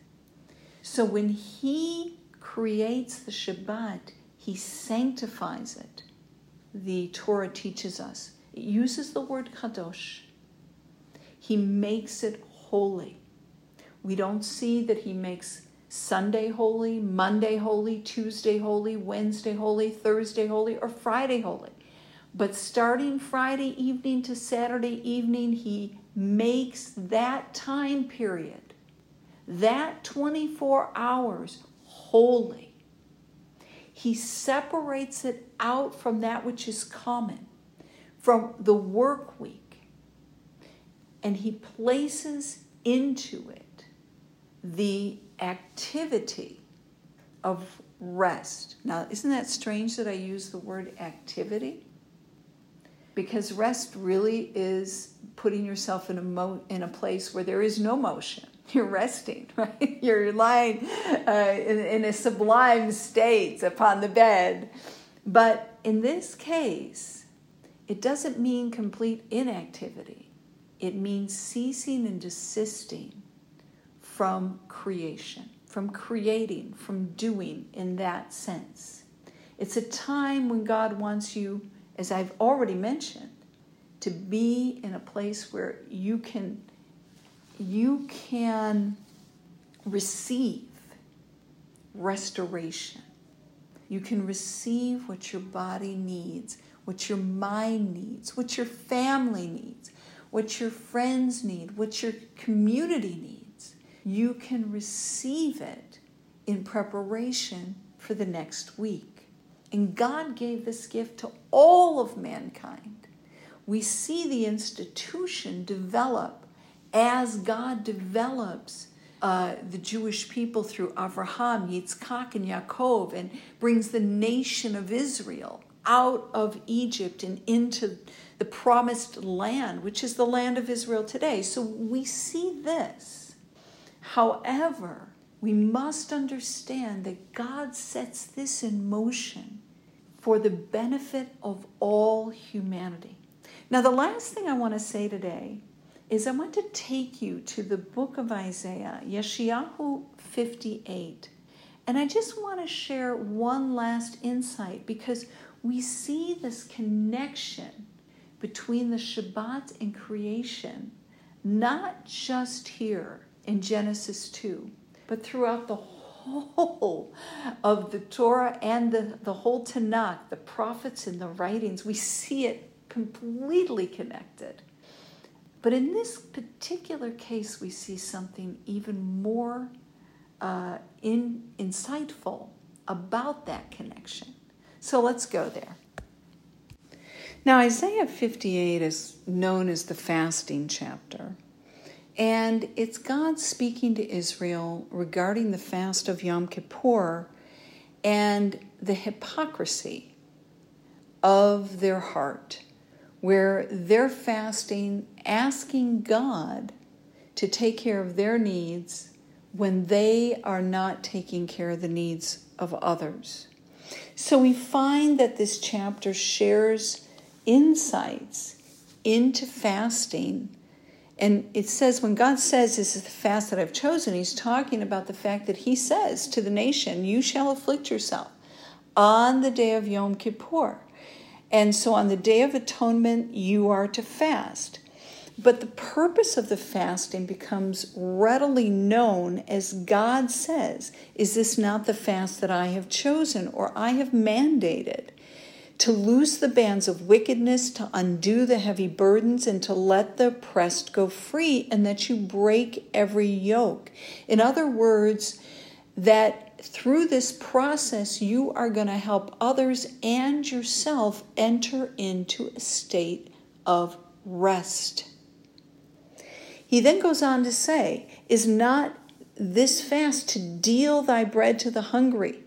So 0.83 1.03
when 1.03 1.29
he 1.29 2.19
creates 2.55 3.19
the 3.19 3.31
Shabbat, 3.31 4.13
he 4.37 4.55
sanctifies 4.55 5.75
it. 5.75 6.03
The 6.73 7.09
Torah 7.09 7.49
teaches 7.49 7.99
us. 7.99 8.31
It 8.53 8.63
uses 8.63 9.13
the 9.13 9.21
word 9.21 9.49
kadosh 9.53 10.21
he 11.45 11.57
makes 11.57 12.23
it 12.23 12.43
holy. 12.49 13.19
We 14.01 14.15
don't 14.15 14.41
see 14.41 14.83
that 14.85 15.03
He 15.03 15.13
makes 15.13 15.61
Sunday 15.89 16.47
holy, 16.47 16.99
Monday 16.99 17.57
holy, 17.57 17.99
Tuesday 17.99 18.57
holy, 18.57 18.97
Wednesday 18.97 19.53
holy, 19.53 19.91
Thursday 19.91 20.47
holy, 20.47 20.75
or 20.79 20.89
Friday 20.89 21.41
holy. 21.41 21.69
But 22.33 22.55
starting 22.55 23.19
Friday 23.19 23.79
evening 23.79 24.23
to 24.23 24.35
Saturday 24.35 25.07
evening, 25.07 25.53
He 25.53 25.99
makes 26.15 26.93
that 26.97 27.53
time 27.53 28.05
period, 28.05 28.73
that 29.47 30.03
24 30.03 30.93
hours, 30.95 31.59
holy. 32.15 32.73
He 33.91 34.13
separates 34.13 35.25
it 35.25 35.51
out 35.59 35.99
from 35.99 36.21
that 36.21 36.45
which 36.45 36.67
is 36.67 36.85
common, 36.85 37.47
from 38.17 38.55
the 38.59 38.73
work 38.73 39.37
week 39.39 39.65
and 41.25 41.35
he 41.35 41.53
places 41.53 42.59
into 42.83 43.49
it 43.49 43.85
the 44.63 45.19
activity 45.39 46.61
of 47.43 47.81
rest. 47.99 48.75
Now, 48.83 49.07
isn't 49.09 49.31
that 49.31 49.47
strange 49.47 49.97
that 49.97 50.07
I 50.07 50.11
use 50.11 50.51
the 50.51 50.59
word 50.59 50.93
activity? 50.99 51.87
Because 53.15 53.51
rest 53.51 53.95
really 53.95 54.51
is 54.53 55.15
putting 55.35 55.65
yourself 55.65 56.11
in 56.11 56.19
a 56.19 56.21
mo- 56.21 56.63
in 56.69 56.83
a 56.83 56.87
place 56.87 57.33
where 57.33 57.43
there 57.43 57.63
is 57.63 57.79
no 57.79 57.95
motion. 57.95 58.45
You're 58.71 58.85
resting, 58.85 59.49
right? 59.55 59.99
You're 60.01 60.31
lying 60.31 60.87
uh, 61.27 61.55
in, 61.57 61.79
in 61.79 62.05
a 62.05 62.13
sublime 62.13 62.91
state 62.91 63.63
upon 63.63 64.01
the 64.01 64.09
bed. 64.09 64.69
But 65.25 65.77
in 65.83 66.01
this 66.01 66.35
case, 66.35 67.25
it 67.87 68.01
doesn't 68.01 68.39
mean 68.39 68.71
complete 68.71 69.23
inactivity 69.31 70.25
it 70.79 70.95
means 70.95 71.37
ceasing 71.37 72.05
and 72.05 72.19
desisting 72.19 73.21
from 74.01 74.59
creation, 74.67 75.49
from 75.65 75.89
creating, 75.89 76.73
from 76.73 77.07
doing 77.13 77.67
in 77.73 77.95
that 77.97 78.33
sense. 78.33 79.03
It's 79.57 79.77
a 79.77 79.81
time 79.81 80.49
when 80.49 80.63
God 80.63 80.99
wants 80.99 81.35
you, 81.35 81.61
as 81.97 82.11
I've 82.11 82.33
already 82.39 82.75
mentioned, 82.75 83.31
to 84.01 84.09
be 84.09 84.79
in 84.83 84.93
a 84.93 84.99
place 84.99 85.51
where 85.53 85.79
you 85.89 86.17
can 86.17 86.61
you 87.59 88.07
can 88.09 88.97
receive 89.85 90.67
restoration. 91.93 93.01
You 93.87 93.99
can 93.99 94.25
receive 94.25 95.07
what 95.07 95.31
your 95.31 95.41
body 95.41 95.95
needs, 95.95 96.57
what 96.85 97.07
your 97.07 97.17
mind 97.17 97.93
needs, 97.93 98.35
what 98.35 98.57
your 98.57 98.65
family 98.65 99.47
needs, 99.47 99.91
what 100.31 100.59
your 100.59 100.71
friends 100.71 101.43
need, 101.43 101.77
what 101.77 102.01
your 102.01 102.13
community 102.35 103.15
needs. 103.15 103.75
You 104.03 104.33
can 104.33 104.71
receive 104.71 105.61
it 105.61 105.99
in 106.45 106.63
preparation 106.63 107.75
for 107.97 108.13
the 108.13 108.25
next 108.25 108.77
week. 108.77 109.27
And 109.71 109.95
God 109.95 110.35
gave 110.35 110.65
this 110.65 110.87
gift 110.87 111.19
to 111.19 111.31
all 111.51 111.99
of 111.99 112.17
mankind. 112.17 113.07
We 113.65 113.81
see 113.81 114.27
the 114.27 114.45
institution 114.45 115.65
develop 115.65 116.44
as 116.95 117.35
God 117.35 117.83
develops 117.83 118.87
uh, 119.21 119.55
the 119.69 119.77
Jewish 119.77 120.29
people 120.29 120.63
through 120.63 120.93
Avraham, 120.93 121.69
Yitzchak, 121.69 122.35
and 122.35 122.47
Yaakov, 122.47 123.13
and 123.13 123.31
brings 123.59 123.89
the 123.89 123.99
nation 123.99 124.75
of 124.75 124.91
Israel 124.91 125.61
out 125.85 126.29
of 126.33 126.59
Egypt 126.65 127.21
and 127.21 127.41
into 127.45 127.97
the 128.39 128.45
promised 128.45 129.23
land, 129.23 129.83
which 129.83 130.03
is 130.03 130.15
the 130.15 130.25
land 130.25 130.57
of 130.57 130.69
Israel 130.69 131.03
today. 131.03 131.41
So 131.41 131.61
we 131.61 132.05
see 132.05 132.61
this. 132.63 133.35
However, 134.01 135.09
we 135.41 135.53
must 135.53 136.13
understand 136.13 137.03
that 137.03 137.33
God 137.33 137.75
sets 137.75 138.25
this 138.25 138.63
in 138.63 138.89
motion 138.89 139.61
for 140.17 140.39
the 140.39 140.49
benefit 140.49 141.27
of 141.43 141.65
all 141.79 142.29
humanity. 142.29 143.17
Now, 143.69 143.81
the 143.81 143.91
last 143.91 144.33
thing 144.33 144.47
I 144.47 144.53
want 144.53 144.73
to 144.73 144.79
say 144.79 145.07
today 145.07 145.59
is 146.09 146.27
I 146.27 146.31
want 146.31 146.53
to 146.53 146.63
take 146.71 147.21
you 147.21 147.39
to 147.41 147.63
the 147.63 147.77
book 147.77 148.17
of 148.17 148.31
Isaiah, 148.31 149.01
Yeshayahu 149.05 150.03
58. 150.17 151.29
And 151.87 151.97
I 151.97 152.07
just 152.07 152.41
want 152.41 152.61
to 152.61 152.67
share 152.67 153.15
one 153.15 153.73
last 153.73 154.17
insight 154.21 154.85
because 154.85 155.25
we 155.63 155.81
see 155.81 156.37
this 156.39 156.63
connection 156.63 157.87
between 158.39 158.91
the 158.91 158.97
Shabbat 158.97 159.79
and 159.81 159.95
creation, 159.95 160.91
not 161.43 162.05
just 162.05 162.67
here 162.67 163.25
in 163.45 163.61
Genesis 163.61 164.29
2, 164.29 164.69
but 165.07 165.23
throughout 165.23 165.67
the 165.67 165.75
whole 165.75 167.13
of 167.63 167.91
the 167.91 167.99
Torah 167.99 168.57
and 168.61 168.91
the, 168.91 169.17
the 169.23 169.33
whole 169.33 169.65
Tanakh, 169.65 170.29
the 170.29 170.35
prophets 170.35 171.07
and 171.07 171.19
the 171.19 171.27
writings. 171.27 171.85
We 171.85 171.93
see 171.93 172.45
it 172.45 172.71
completely 172.89 173.87
connected. 173.87 174.61
But 175.65 175.73
in 175.73 175.93
this 175.93 176.19
particular 176.19 177.09
case, 177.09 177.59
we 177.59 177.71
see 177.71 177.97
something 177.97 178.59
even 178.67 179.23
more 179.23 179.71
uh, 180.39 180.77
in, 181.01 181.41
insightful 181.57 182.49
about 182.87 183.47
that 183.47 183.71
connection. 183.71 184.35
So 184.79 185.01
let's 185.01 185.25
go 185.25 185.49
there. 185.49 185.75
Now, 187.45 187.57
Isaiah 187.57 188.05
58 188.05 188.83
is 188.83 189.15
known 189.25 189.67
as 189.67 189.85
the 189.85 189.95
fasting 189.95 190.67
chapter, 190.67 191.35
and 192.15 192.69
it's 192.75 192.99
God 192.99 193.39
speaking 193.39 193.95
to 193.95 194.07
Israel 194.07 194.85
regarding 194.91 195.49
the 195.49 195.57
fast 195.57 196.07
of 196.07 196.21
Yom 196.21 196.47
Kippur 196.47 197.27
and 198.03 198.59
the 198.79 198.93
hypocrisy 198.93 200.13
of 201.23 201.79
their 201.79 202.01
heart, 202.01 202.61
where 203.21 203.67
they're 203.71 204.09
fasting, 204.09 205.07
asking 205.25 206.01
God 206.01 206.71
to 207.35 207.47
take 207.47 207.77
care 207.77 208.01
of 208.01 208.15
their 208.15 208.37
needs 208.37 209.11
when 209.51 209.85
they 209.85 210.39
are 210.43 210.61
not 210.61 211.03
taking 211.03 211.47
care 211.47 211.69
of 211.71 211.81
the 211.81 211.87
needs 211.87 212.45
of 212.59 212.73
others. 212.75 213.47
So 214.15 214.37
we 214.37 214.53
find 214.53 215.19
that 215.19 215.37
this 215.37 215.59
chapter 215.59 216.13
shares 216.13 217.07
insights 217.45 218.55
into 219.03 219.45
fasting. 219.45 220.49
And 221.17 221.49
it 221.53 221.69
says, 221.69 222.01
when 222.01 222.15
God 222.15 222.39
says 222.39 222.75
this 222.75 222.95
is 222.95 223.03
the 223.03 223.09
fast 223.09 223.49
that 223.49 223.59
I've 223.59 223.71
chosen, 223.73 224.13
He's 224.13 224.33
talking 224.33 224.81
about 224.81 225.07
the 225.07 225.13
fact 225.13 225.47
that 225.47 225.57
He 225.57 225.75
says 225.75 226.27
to 226.29 226.41
the 226.41 226.49
nation, 226.49 227.05
You 227.05 227.21
shall 227.21 227.51
afflict 227.51 227.89
yourself 227.89 228.31
on 228.97 229.41
the 229.41 229.51
day 229.51 229.75
of 229.75 229.87
Yom 229.87 230.15
Kippur. 230.15 230.79
And 231.51 231.75
so 231.75 231.93
on 231.93 232.07
the 232.07 232.17
Day 232.17 232.41
of 232.41 232.55
Atonement, 232.55 233.33
you 233.33 233.69
are 233.69 233.87
to 233.87 234.01
fast. 234.01 234.79
But 235.37 235.59
the 235.59 235.67
purpose 235.67 236.37
of 236.37 236.47
the 236.47 236.57
fasting 236.57 237.25
becomes 237.25 237.91
readily 237.95 238.69
known 238.69 239.39
as 239.47 239.73
God 239.73 240.31
says, 240.31 240.93
Is 241.13 241.35
this 241.35 241.57
not 241.57 241.85
the 241.85 241.93
fast 241.93 242.39
that 242.39 242.51
I 242.51 242.67
have 242.67 242.87
chosen 242.87 243.49
or 243.49 243.73
I 243.75 243.91
have 243.91 244.11
mandated? 244.11 245.09
To 245.79 245.91
loose 245.91 246.37
the 246.37 246.47
bands 246.47 246.87
of 246.87 247.07
wickedness, 247.07 247.69
to 247.71 247.89
undo 247.93 248.45
the 248.45 248.59
heavy 248.59 248.87
burdens, 248.87 249.45
and 249.45 249.61
to 249.63 249.73
let 249.73 250.15
the 250.15 250.27
oppressed 250.27 250.93
go 250.93 251.09
free, 251.09 251.67
and 251.69 251.85
that 251.85 252.07
you 252.07 252.15
break 252.15 252.89
every 252.93 253.27
yoke. 253.27 253.91
In 254.29 254.39
other 254.39 254.65
words, 254.65 255.37
that 255.97 256.63
through 256.63 257.07
this 257.07 257.33
process, 257.33 258.21
you 258.21 258.53
are 258.53 258.69
going 258.69 258.87
to 258.87 258.93
help 258.93 259.35
others 259.41 259.87
and 260.01 260.49
yourself 260.49 261.25
enter 261.35 261.93
into 261.97 262.53
a 262.55 262.59
state 262.61 263.33
of 263.65 263.97
rest. 264.23 265.09
He 266.67 266.79
then 266.79 266.99
goes 266.99 267.21
on 267.21 267.43
to 267.43 267.51
say, 267.51 268.07
Is 268.27 268.47
not 268.47 268.97
this 269.37 269.81
fast 269.81 270.29
to 270.29 270.39
deal 270.39 271.01
thy 271.01 271.23
bread 271.23 271.59
to 271.59 271.71
the 271.71 271.81
hungry, 271.81 272.43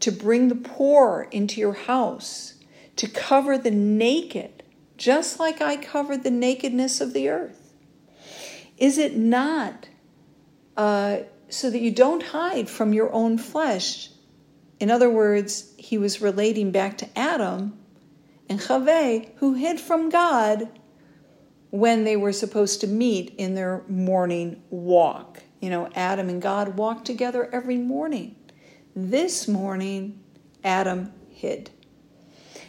to 0.00 0.12
bring 0.12 0.48
the 0.48 0.54
poor 0.54 1.28
into 1.30 1.60
your 1.60 1.72
house, 1.72 2.54
to 2.96 3.08
cover 3.08 3.58
the 3.58 3.70
naked, 3.70 4.62
just 4.96 5.40
like 5.40 5.60
I 5.60 5.76
covered 5.76 6.22
the 6.22 6.30
nakedness 6.30 7.00
of 7.00 7.12
the 7.12 7.28
earth? 7.28 7.74
Is 8.76 8.98
it 8.98 9.16
not 9.16 9.88
uh, 10.76 11.18
so 11.48 11.70
that 11.70 11.80
you 11.80 11.90
don't 11.90 12.22
hide 12.22 12.68
from 12.68 12.92
your 12.92 13.12
own 13.12 13.38
flesh? 13.38 14.10
In 14.80 14.90
other 14.90 15.10
words, 15.10 15.72
he 15.76 15.98
was 15.98 16.20
relating 16.20 16.70
back 16.70 16.98
to 16.98 17.18
Adam 17.18 17.78
and 18.48 18.60
Chava, 18.60 19.28
who 19.36 19.54
hid 19.54 19.80
from 19.80 20.10
God 20.10 20.68
when 21.74 22.04
they 22.04 22.16
were 22.16 22.32
supposed 22.32 22.80
to 22.80 22.86
meet 22.86 23.34
in 23.36 23.56
their 23.56 23.82
morning 23.88 24.62
walk. 24.70 25.42
You 25.58 25.70
know, 25.70 25.90
Adam 25.96 26.28
and 26.28 26.40
God 26.40 26.76
walked 26.76 27.04
together 27.04 27.50
every 27.52 27.78
morning. 27.78 28.36
This 28.94 29.48
morning, 29.48 30.22
Adam 30.62 31.12
hid. 31.30 31.70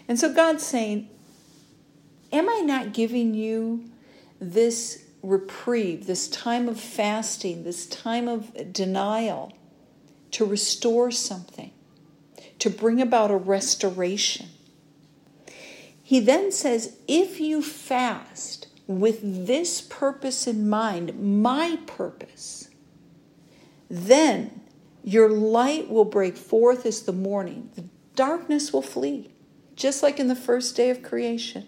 And 0.08 0.20
so 0.20 0.34
God's 0.34 0.66
saying, 0.66 1.08
Am 2.32 2.50
I 2.50 2.62
not 2.62 2.94
giving 2.94 3.36
you 3.36 3.92
this 4.42 5.06
reprieve, 5.22 6.08
this 6.08 6.28
time 6.28 6.68
of 6.68 6.80
fasting, 6.80 7.64
this 7.64 7.86
time 7.86 8.28
of 8.28 8.74
denial 8.74 9.54
to 10.32 10.46
restore 10.46 11.12
something, 11.12 11.70
to 12.58 12.72
bring 12.72 13.00
about 13.00 13.30
a 13.30 13.38
restoration? 13.38 14.48
He 16.02 16.20
then 16.20 16.52
says, 16.52 16.98
If 17.08 17.40
you 17.40 17.62
fast, 17.62 18.65
with 18.88 19.48
this 19.48 19.82
purpose 19.82 20.48
in 20.48 20.70
mind, 20.70 21.42
my 21.42 21.80
purpose, 21.88 22.70
then 23.90 24.62
your 25.04 25.30
light 25.30 25.90
will 25.90 26.06
break 26.06 26.38
forth 26.38 26.86
as 26.86 27.04
the 27.04 27.14
morning. 27.14 27.70
The 27.76 27.86
darkness 28.16 28.74
will 28.74 28.82
flee, 28.82 29.32
just 29.76 30.02
like 30.04 30.20
in 30.20 30.28
the 30.28 30.36
first 30.36 30.76
day 30.76 30.90
of 30.90 31.04
creation. 31.04 31.68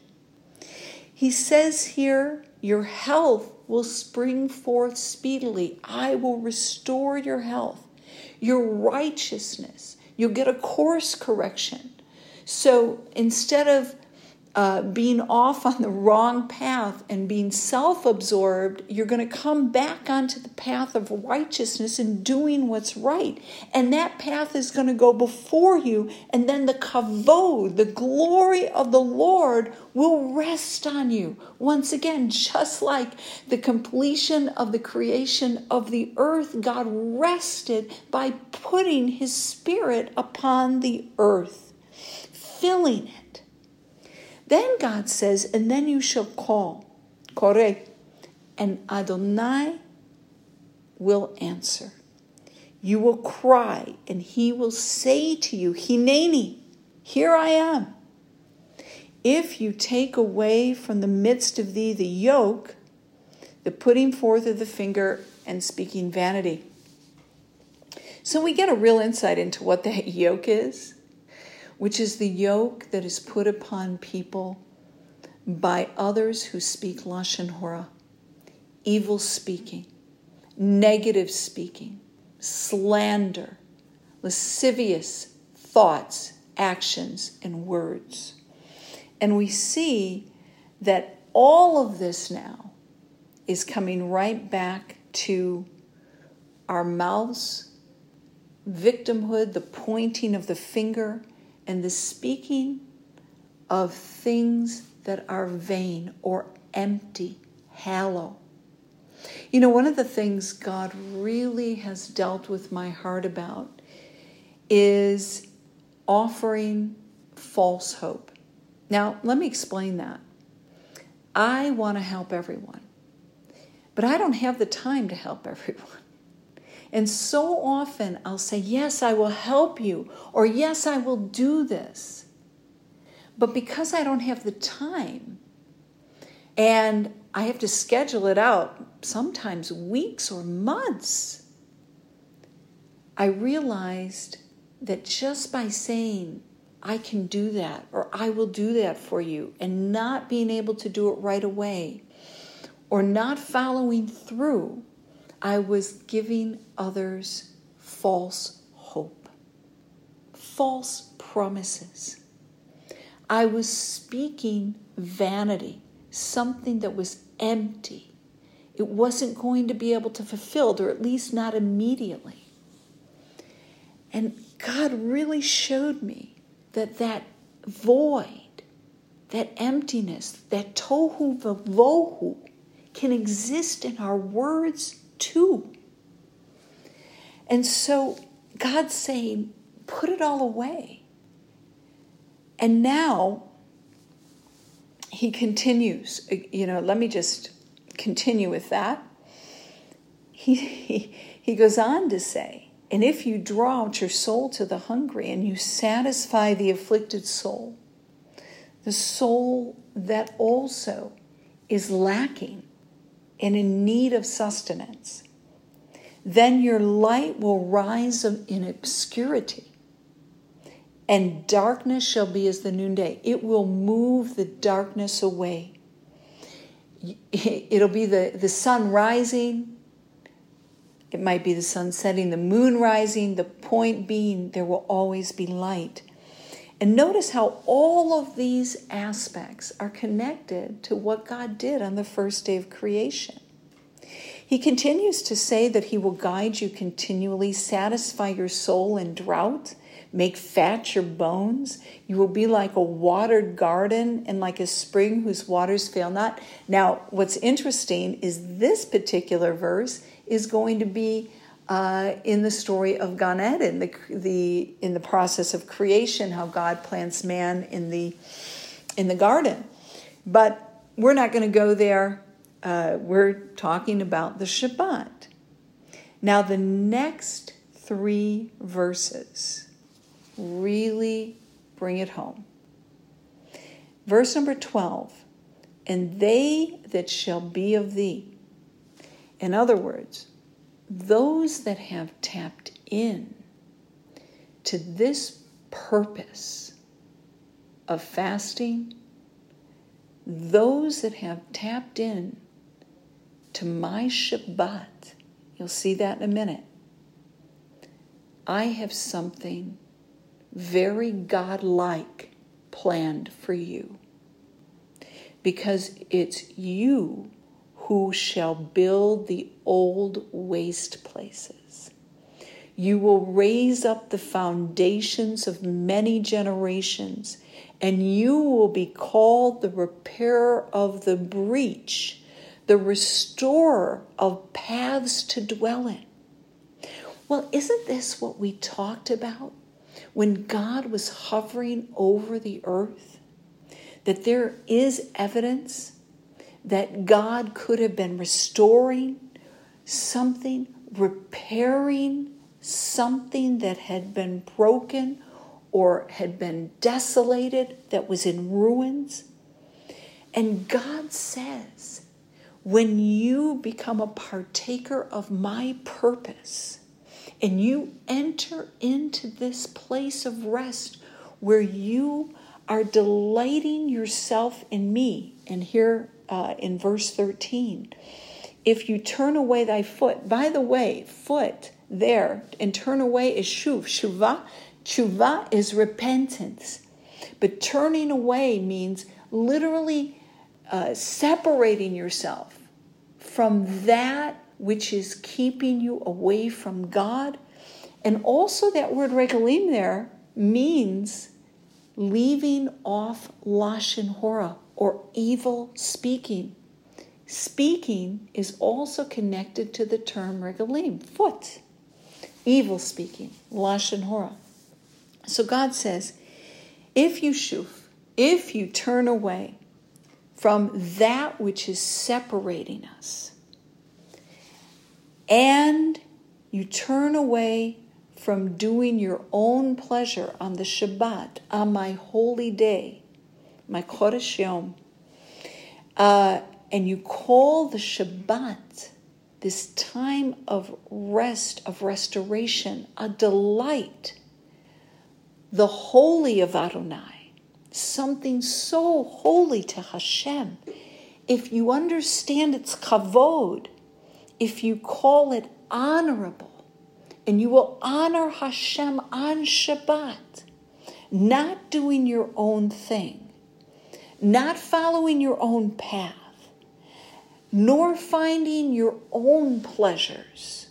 He 1.14 1.32
says 1.32 1.86
here, 1.86 2.46
Your 2.62 2.84
health 2.84 3.52
will 3.68 3.84
spring 3.84 4.50
forth 4.50 4.98
speedily. 4.98 5.80
I 5.84 6.16
will 6.16 6.38
restore 6.38 7.18
your 7.18 7.42
health, 7.42 7.88
your 8.40 8.64
righteousness. 8.64 9.98
You'll 10.16 10.32
get 10.32 10.48
a 10.48 10.54
course 10.54 11.16
correction. 11.16 11.92
So 12.46 13.04
instead 13.16 13.68
of 13.68 13.96
uh, 14.58 14.82
being 14.82 15.22
off 15.22 15.68
on 15.68 15.84
the 15.84 15.90
wrong 15.90 16.48
path 16.48 17.04
and 17.08 17.30
being 17.30 17.52
self 17.52 18.08
absorbed, 18.08 18.82
you're 18.90 19.06
going 19.06 19.30
to 19.30 19.38
come 19.38 19.72
back 19.72 20.10
onto 20.10 20.40
the 20.40 20.50
path 20.50 20.96
of 20.96 21.12
righteousness 21.12 22.00
and 22.00 22.24
doing 22.24 22.68
what's 22.68 22.98
right. 22.98 23.40
And 23.72 23.94
that 23.94 24.18
path 24.18 24.56
is 24.56 24.72
going 24.72 24.88
to 24.88 24.96
go 24.96 25.14
before 25.14 25.78
you, 25.78 26.10
and 26.32 26.50
then 26.50 26.66
the 26.66 26.74
kavod, 26.74 27.76
the 27.78 27.86
glory 27.86 28.68
of 28.70 28.92
the 28.92 29.00
Lord, 29.00 29.74
will 29.94 30.34
rest 30.34 30.88
on 30.88 31.12
you. 31.12 31.38
Once 31.60 31.94
again, 31.94 32.30
just 32.32 32.82
like 32.82 33.12
the 33.50 33.60
completion 33.60 34.50
of 34.50 34.72
the 34.72 34.80
creation 34.80 35.68
of 35.70 35.92
the 35.92 36.12
earth, 36.18 36.62
God 36.62 36.88
rested 36.90 37.94
by 38.10 38.32
putting 38.52 39.10
his 39.10 39.36
spirit 39.36 40.12
upon 40.18 40.80
the 40.80 41.06
earth, 41.20 41.74
filling 42.32 43.12
then 44.48 44.78
God 44.80 45.10
says, 45.10 45.46
and 45.54 45.70
then 45.70 45.88
you 45.88 46.00
shall 46.00 46.26
call, 46.26 46.86
correct, 47.36 47.90
and 48.58 48.84
Adonai 48.90 49.80
will 50.98 51.36
answer. 51.42 51.92
You 52.82 53.00
will 53.00 53.18
cry, 53.18 53.96
and 54.08 54.22
he 54.22 54.54
will 54.54 54.72
say 54.72 55.36
to 55.36 55.56
you, 55.58 55.74
Hineni, 55.74 56.60
here 57.04 57.36
I 57.36 57.50
am. 57.50 57.94
If 59.24 59.60
you 59.60 59.74
take 59.74 60.16
away 60.16 60.74
from 60.74 61.02
the 61.02 61.08
midst 61.08 61.60
of 61.60 61.74
thee 61.74 61.94
the 61.94 62.06
yoke, 62.06 62.76
the 63.64 63.72
putting 63.72 64.14
forth 64.14 64.46
of 64.46 64.60
the 64.60 64.66
finger 64.66 65.26
and 65.46 65.62
speaking 65.62 66.10
vanity. 66.10 66.64
So 68.24 68.42
we 68.42 68.54
get 68.54 68.70
a 68.70 68.76
real 68.76 69.00
insight 69.00 69.38
into 69.38 69.64
what 69.64 69.84
that 69.84 70.08
yoke 70.08 70.48
is 70.48 70.97
which 71.78 72.00
is 72.00 72.18
the 72.18 72.28
yoke 72.28 72.90
that 72.92 73.06
is 73.06 73.20
put 73.20 73.48
upon 73.48 73.98
people 73.98 74.60
by 75.46 75.90
others 75.96 76.44
who 76.46 76.60
speak 76.60 77.02
Lashon 77.02 77.50
Hora. 77.50 77.90
evil 78.84 79.20
speaking, 79.20 79.86
negative 80.56 81.30
speaking, 81.30 82.00
slander, 82.40 83.58
lascivious 84.22 85.34
thoughts, 85.56 86.34
actions, 86.56 87.38
and 87.44 87.66
words. 87.66 88.36
And 89.20 89.36
we 89.36 89.48
see 89.48 90.32
that 90.82 91.20
all 91.34 91.86
of 91.86 92.00
this 92.00 92.32
now 92.32 92.72
is 93.46 93.64
coming 93.64 94.10
right 94.10 94.50
back 94.50 94.98
to 95.12 95.66
our 96.70 96.84
mouths, 96.84 97.72
victimhood, 98.70 99.54
the 99.54 99.62
pointing 99.62 100.36
of 100.36 100.48
the 100.48 100.56
finger, 100.56 101.22
and 101.68 101.84
the 101.84 101.90
speaking 101.90 102.80
of 103.70 103.94
things 103.94 104.88
that 105.04 105.26
are 105.30 105.46
vain 105.46 106.14
or 106.22 106.48
empty, 106.74 107.40
hollow. 107.72 108.38
You 109.52 109.60
know, 109.60 109.70
one 109.70 109.86
of 109.86 109.96
the 109.96 110.04
things 110.04 110.54
God 110.54 110.94
really 110.96 111.76
has 111.76 112.08
dealt 112.08 112.50
with 112.50 112.72
my 112.72 112.90
heart 112.90 113.26
about 113.26 113.82
is 114.70 115.48
offering 116.08 116.96
false 117.36 117.94
hope. 117.96 118.32
Now, 118.90 119.20
let 119.24 119.38
me 119.38 119.48
explain 119.48 119.98
that. 119.98 120.20
I 121.36 121.72
want 121.72 121.98
to 121.98 122.04
help 122.04 122.34
everyone, 122.34 122.82
but 123.96 124.04
I 124.04 124.18
don't 124.18 124.34
have 124.34 124.60
the 124.60 124.66
time 124.66 125.10
to 125.10 125.16
help 125.16 125.46
everyone. 125.48 126.07
And 126.98 127.08
so 127.08 127.62
often 127.62 128.18
I'll 128.26 128.40
say, 128.40 128.58
Yes, 128.58 129.04
I 129.04 129.14
will 129.14 129.28
help 129.28 129.80
you, 129.80 130.10
or 130.34 130.48
Yes, 130.48 130.88
I 130.88 130.98
will 130.98 131.16
do 131.16 131.64
this. 131.64 132.26
But 133.38 133.54
because 133.54 133.94
I 133.94 134.04
don't 134.04 134.22
have 134.22 134.44
the 134.44 134.52
time 134.52 135.38
and 136.58 137.14
I 137.36 137.44
have 137.44 137.60
to 137.60 137.68
schedule 137.68 138.26
it 138.26 138.40
out, 138.40 138.84
sometimes 139.06 139.72
weeks 139.72 140.32
or 140.32 140.44
months, 140.44 141.44
I 143.16 143.26
realized 143.26 144.40
that 144.82 145.06
just 145.06 145.52
by 145.52 145.68
saying, 145.68 146.42
I 146.82 146.98
can 146.98 147.28
do 147.28 147.52
that, 147.52 147.86
or 147.92 148.10
I 148.12 148.32
will 148.32 148.48
do 148.48 148.74
that 148.74 148.98
for 148.98 149.22
you, 149.22 149.54
and 149.60 149.92
not 149.92 150.30
being 150.30 150.50
able 150.50 150.74
to 150.74 150.90
do 150.90 151.10
it 151.10 151.20
right 151.20 151.44
away, 151.44 152.02
or 152.90 153.04
not 153.04 153.38
following 153.38 154.08
through, 154.08 154.84
I 155.42 155.60
was 155.60 155.94
giving 156.08 156.60
others 156.78 157.54
false 157.78 158.62
hope, 158.74 159.30
false 160.34 161.12
promises. 161.18 162.18
I 163.30 163.46
was 163.46 163.70
speaking 163.70 164.76
vanity, 164.98 165.82
something 166.10 166.80
that 166.80 166.96
was 166.96 167.24
empty. 167.40 168.14
It 168.76 168.88
wasn't 168.88 169.38
going 169.38 169.68
to 169.68 169.74
be 169.74 169.94
able 169.94 170.10
to 170.12 170.24
fulfill, 170.24 170.82
or 170.82 170.90
at 170.90 171.02
least 171.02 171.34
not 171.34 171.54
immediately. 171.54 172.46
And 174.14 174.40
God 174.58 174.94
really 174.94 175.42
showed 175.42 176.02
me 176.02 176.36
that 176.74 176.98
that 176.98 177.24
void, 177.66 178.64
that 179.30 179.52
emptiness, 179.58 180.32
that 180.50 180.76
tohu 180.76 181.40
vavohu 181.40 182.38
can 182.94 183.12
exist 183.12 183.86
in 183.86 183.98
our 183.98 184.18
words 184.18 185.02
too. 185.20 185.72
And 187.50 187.66
so 187.66 188.18
God's 188.58 188.94
saying, 188.94 189.54
put 189.86 190.10
it 190.10 190.22
all 190.22 190.42
away. 190.42 191.04
And 192.60 192.82
now 192.82 193.44
he 195.12 195.32
continues, 195.32 196.28
you 196.52 196.68
know, 196.68 196.80
let 196.80 196.98
me 196.98 197.08
just 197.08 197.52
continue 197.98 198.50
with 198.50 198.70
that. 198.70 199.04
He, 200.32 200.56
he, 200.56 201.16
he 201.42 201.56
goes 201.56 201.78
on 201.78 202.10
to 202.10 202.20
say, 202.20 202.72
and 202.90 203.04
if 203.04 203.26
you 203.26 203.38
draw 203.38 203.84
out 203.84 204.02
your 204.02 204.10
soul 204.10 204.50
to 204.52 204.66
the 204.66 204.78
hungry 204.78 205.30
and 205.30 205.48
you 205.48 205.56
satisfy 205.56 206.54
the 206.54 206.70
afflicted 206.70 207.26
soul, 207.26 207.78
the 208.84 208.92
soul 208.92 209.78
that 209.96 210.34
also 210.38 211.12
is 211.68 211.92
lacking 211.92 212.64
and 213.40 213.56
in 213.56 213.86
need 213.86 214.14
of 214.14 214.26
sustenance, 214.26 215.24
then 216.26 216.62
your 216.62 216.80
light 216.80 217.40
will 217.40 217.66
rise 217.66 218.26
in 218.26 218.64
obscurity, 218.64 219.72
and 221.08 221.48
darkness 221.48 222.08
shall 222.08 222.26
be 222.26 222.48
as 222.48 222.62
the 222.62 222.72
noonday. 222.72 223.20
It 223.24 223.44
will 223.44 223.66
move 223.66 224.36
the 224.36 224.46
darkness 224.46 225.24
away. 225.24 225.80
It'll 227.32 227.88
be 227.88 228.06
the, 228.06 228.34
the 228.36 228.50
sun 228.50 228.92
rising, 228.92 229.78
it 231.12 231.22
might 231.22 231.44
be 231.44 231.54
the 231.54 231.62
sun 231.62 231.94
setting, 231.94 232.32
the 232.32 232.38
moon 232.38 232.80
rising, 232.80 233.36
the 233.36 233.46
point 233.46 234.08
being 234.08 234.52
there 234.52 234.66
will 234.66 234.86
always 234.90 235.32
be 235.32 235.48
light. 235.48 236.02
And 236.80 236.96
notice 236.96 237.32
how 237.32 237.64
all 237.66 238.20
of 238.20 238.36
these 238.36 238.86
aspects 238.90 239.74
are 239.80 239.90
connected 239.90 240.84
to 240.84 240.96
what 240.96 241.26
God 241.26 241.58
did 241.58 241.82
on 241.82 241.96
the 241.96 242.04
first 242.04 242.46
day 242.46 242.56
of 242.56 242.70
creation. 242.70 243.40
He 244.46 244.60
continues 244.60 245.22
to 245.24 245.36
say 245.36 245.68
that 245.70 245.86
He 245.86 245.98
will 245.98 246.12
guide 246.12 246.62
you 246.62 246.70
continually, 246.70 247.52
satisfy 247.52 248.30
your 248.30 248.48
soul 248.48 248.96
in 248.98 249.14
drought, 249.14 249.76
make 250.14 250.38
fat 250.38 250.96
your 250.96 251.04
bones. 251.04 251.80
You 252.08 252.18
will 252.18 252.30
be 252.30 252.48
like 252.48 252.76
a 252.76 252.82
watered 252.82 253.56
garden 253.56 254.24
and 254.28 254.40
like 254.40 254.60
a 254.60 254.68
spring 254.68 255.24
whose 255.24 255.48
waters 255.48 255.90
fail 255.90 256.10
not. 256.10 256.40
Now, 256.68 257.02
what's 257.10 257.38
interesting 257.38 258.14
is 258.22 258.58
this 258.58 258.86
particular 258.86 259.54
verse 259.54 260.06
is 260.26 260.48
going 260.48 260.80
to 260.80 260.86
be 260.86 261.30
uh, 261.70 262.14
in 262.24 262.44
the 262.44 262.52
story 262.52 262.98
of 262.98 263.18
Gan 263.18 263.40
Eden, 263.40 263.80
the, 263.80 263.94
the 264.10 264.74
in 264.82 264.94
the 264.94 265.00
process 265.00 265.54
of 265.54 265.68
creation, 265.68 266.32
how 266.32 266.46
God 266.46 266.84
plants 266.84 267.24
man 267.24 267.64
in 267.64 267.90
the 267.90 268.16
in 268.96 269.08
the 269.08 269.16
garden. 269.16 269.64
But 270.26 270.84
we're 270.96 271.14
not 271.14 271.32
going 271.32 271.44
to 271.44 271.60
go 271.60 271.74
there. 271.74 272.24
Uh, 272.64 272.98
we're 273.00 273.34
talking 273.56 274.02
about 274.02 274.40
the 274.40 274.46
Shabbat. 274.46 275.28
Now, 276.22 276.42
the 276.42 276.58
next 276.58 277.54
three 277.74 278.52
verses 278.60 279.68
really 280.38 281.38
bring 281.76 282.00
it 282.00 282.10
home. 282.10 282.46
Verse 284.06 284.36
number 284.36 284.56
12 284.56 285.14
And 285.86 286.20
they 286.20 286.80
that 286.92 287.10
shall 287.10 287.42
be 287.42 287.76
of 287.76 287.94
thee. 287.94 288.34
In 289.40 289.54
other 289.54 289.76
words, 289.76 290.27
those 290.90 291.64
that 291.64 291.78
have 291.78 292.12
tapped 292.22 292.72
in 292.90 293.36
to 294.64 294.78
this 294.78 295.44
purpose 295.72 296.74
of 297.88 298.02
fasting, 298.02 298.94
those 300.26 301.02
that 301.02 301.16
have 301.16 301.42
tapped 301.54 302.00
in 302.00 302.38
to 303.54 303.66
my 303.66 304.06
Shabbat, 304.06 305.14
you'll 305.56 305.68
see 305.68 305.94
that 305.96 306.18
in 306.18 306.24
a 306.24 306.34
minute. 306.34 306.64
I 308.46 308.66
have 308.66 308.94
something 308.94 309.78
very 310.54 311.12
God-like 311.12 312.32
planned 312.72 313.32
for 313.32 313.54
you 313.54 313.98
because 315.44 315.98
it's 316.10 316.58
you 316.58 317.32
who 317.88 318.12
shall 318.12 318.54
build 318.54 319.28
the 319.28 319.50
old 319.66 320.26
waste 320.34 321.06
places. 321.06 321.90
You 322.76 323.00
will 323.00 323.26
raise 323.26 323.86
up 323.86 324.10
the 324.10 324.18
foundations 324.18 325.48
of 325.48 325.64
many 325.64 326.20
generations, 326.20 327.38
and 327.80 328.14
you 328.14 328.38
will 328.38 328.68
be 328.68 328.88
called 328.88 329.62
the 329.62 329.70
repairer 329.70 330.68
of 330.74 331.06
the 331.06 331.16
breach, 331.16 332.22
the 332.68 332.78
restorer 332.78 334.06
of 334.20 334.52
paths 334.52 335.24
to 335.24 335.40
dwell 335.40 335.88
in. 335.88 336.06
Well, 337.30 337.48
isn't 337.54 337.88
this 337.88 338.20
what 338.20 338.38
we 338.38 338.52
talked 338.52 339.10
about 339.10 339.54
when 340.14 340.46
God 340.46 340.88
was 340.88 341.08
hovering 341.08 341.88
over 341.96 342.38
the 342.38 342.60
earth? 342.66 343.18
That 344.04 344.26
there 344.26 344.56
is 344.68 345.10
evidence 345.16 345.94
that 346.68 347.06
God 347.06 347.54
could 347.54 347.80
have 347.80 347.96
been 347.96 348.18
restoring 348.18 349.20
something, 349.86 350.68
repairing 350.92 352.34
something 352.60 353.60
that 353.60 353.78
had 353.78 354.14
been 354.14 354.44
broken 354.58 355.20
or 355.72 356.08
had 356.10 356.38
been 356.38 356.72
desolated, 356.82 357.78
that 357.90 358.10
was 358.10 358.26
in 358.26 358.52
ruins. 358.52 359.24
And 360.34 360.68
God 360.68 361.14
says, 361.14 362.06
when 362.64 363.00
you 363.00 363.56
become 363.56 364.02
a 364.02 364.08
partaker 364.08 365.04
of 365.04 365.32
my 365.32 365.78
purpose 365.86 366.80
and 367.42 367.62
you 367.62 367.94
enter 368.10 368.68
into 368.82 369.28
this 369.28 369.68
place 369.68 370.26
of 370.26 370.44
rest 370.44 370.98
where 371.40 371.62
you 371.62 372.36
are 372.68 372.84
delighting 372.84 373.88
yourself 373.88 374.66
in 374.70 374.92
me, 374.92 375.36
and 375.48 375.64
here 375.64 376.10
uh, 376.30 376.56
in 376.60 376.78
verse 376.78 377.12
13. 377.12 377.94
if 378.66 378.90
you 378.90 378.98
turn 379.00 379.36
away 379.38 379.64
thy 379.64 379.82
foot, 379.82 380.28
by 380.28 380.50
the 380.50 380.62
way, 380.62 381.04
foot 381.08 381.72
there 381.90 382.44
and 382.60 382.74
turn 382.74 383.00
away 383.00 383.36
is 383.38 383.46
shuv. 383.46 383.84
Shuvah, 383.86 384.42
tshuva 384.84 385.48
is 385.54 385.74
repentance. 385.74 386.82
But 387.40 387.62
turning 387.62 388.12
away 388.12 388.60
means 388.60 389.06
literally 389.32 390.22
uh, 390.72 390.94
separating 390.94 391.96
yourself 391.96 392.60
from 393.20 393.86
that 393.86 394.44
which 394.58 394.92
is 394.92 395.16
keeping 395.16 395.80
you 395.80 396.02
away 396.06 396.50
from 396.50 396.90
God. 396.90 397.38
And 398.04 398.22
also, 398.24 398.72
that 398.72 398.94
word 398.94 399.12
regalim 399.12 399.70
there 399.72 400.10
means 400.36 401.30
leaving 401.96 402.70
off 402.84 403.32
lashon 403.46 404.16
hora 404.16 404.56
or 404.78 405.04
evil 405.14 405.72
speaking. 405.76 406.56
Speaking 407.26 408.30
is 408.34 408.56
also 408.60 409.04
connected 409.04 409.74
to 409.74 409.86
the 409.86 409.98
term 409.98 410.40
regalim, 410.40 411.04
foot. 411.04 411.60
Evil 412.46 412.80
speaking, 412.80 413.32
lashon 413.52 414.04
hora. 414.04 414.32
So 415.26 415.44
God 415.44 415.76
says, 415.76 416.14
if 416.96 417.22
you 417.22 417.32
shuf, 417.32 417.68
if 418.16 418.56
you 418.56 418.68
turn 418.68 419.10
away 419.10 419.56
from 420.38 420.72
that 420.74 421.42
which 421.42 421.68
is 421.68 421.82
separating 421.82 422.86
us, 422.98 423.32
and 425.28 426.00
you 426.52 426.64
turn 426.64 427.16
away 427.16 427.78
from 428.16 428.56
doing 428.56 429.00
your 429.00 429.26
own 429.34 429.76
pleasure 429.76 430.36
on 430.40 430.54
the 430.54 430.64
Shabbat, 430.64 431.40
on 431.52 431.74
my 431.74 431.92
holy 431.92 432.52
day, 432.52 433.04
my 433.68 433.82
Chodesh 433.82 434.38
Yom, 434.40 434.76
uh, 435.96 436.42
and 436.72 436.88
you 436.88 436.98
call 436.98 437.70
the 437.70 437.78
Shabbat, 437.78 438.90
this 439.42 439.68
time 439.68 440.36
of 440.48 440.76
rest, 440.90 441.62
of 441.66 441.82
restoration, 441.82 442.88
a 442.98 443.08
delight, 443.08 444.20
the 445.52 445.68
holy 445.68 446.42
of 446.42 446.56
Adonai, 446.56 447.32
something 447.72 448.42
so 448.42 449.04
holy 449.04 449.64
to 449.64 449.82
Hashem. 449.82 450.58
If 451.28 451.52
you 451.52 451.72
understand 451.72 452.56
its 452.56 452.76
kavod, 452.76 453.68
if 454.40 454.64
you 454.64 454.76
call 454.76 455.34
it 455.34 455.50
honorable, 455.70 456.66
and 457.26 457.42
you 457.42 457.50
will 457.50 457.78
honor 457.82 458.30
Hashem 458.30 459.02
on 459.12 459.46
Shabbat, 459.46 460.46
not 461.12 461.70
doing 461.70 462.08
your 462.08 462.30
own 462.36 462.70
thing, 462.70 463.27
not 464.22 464.58
following 464.58 465.22
your 465.22 465.38
own 465.42 465.72
path, 465.72 466.14
nor 467.52 467.96
finding 467.96 468.74
your 468.74 468.96
own 469.12 469.62
pleasures, 469.62 470.70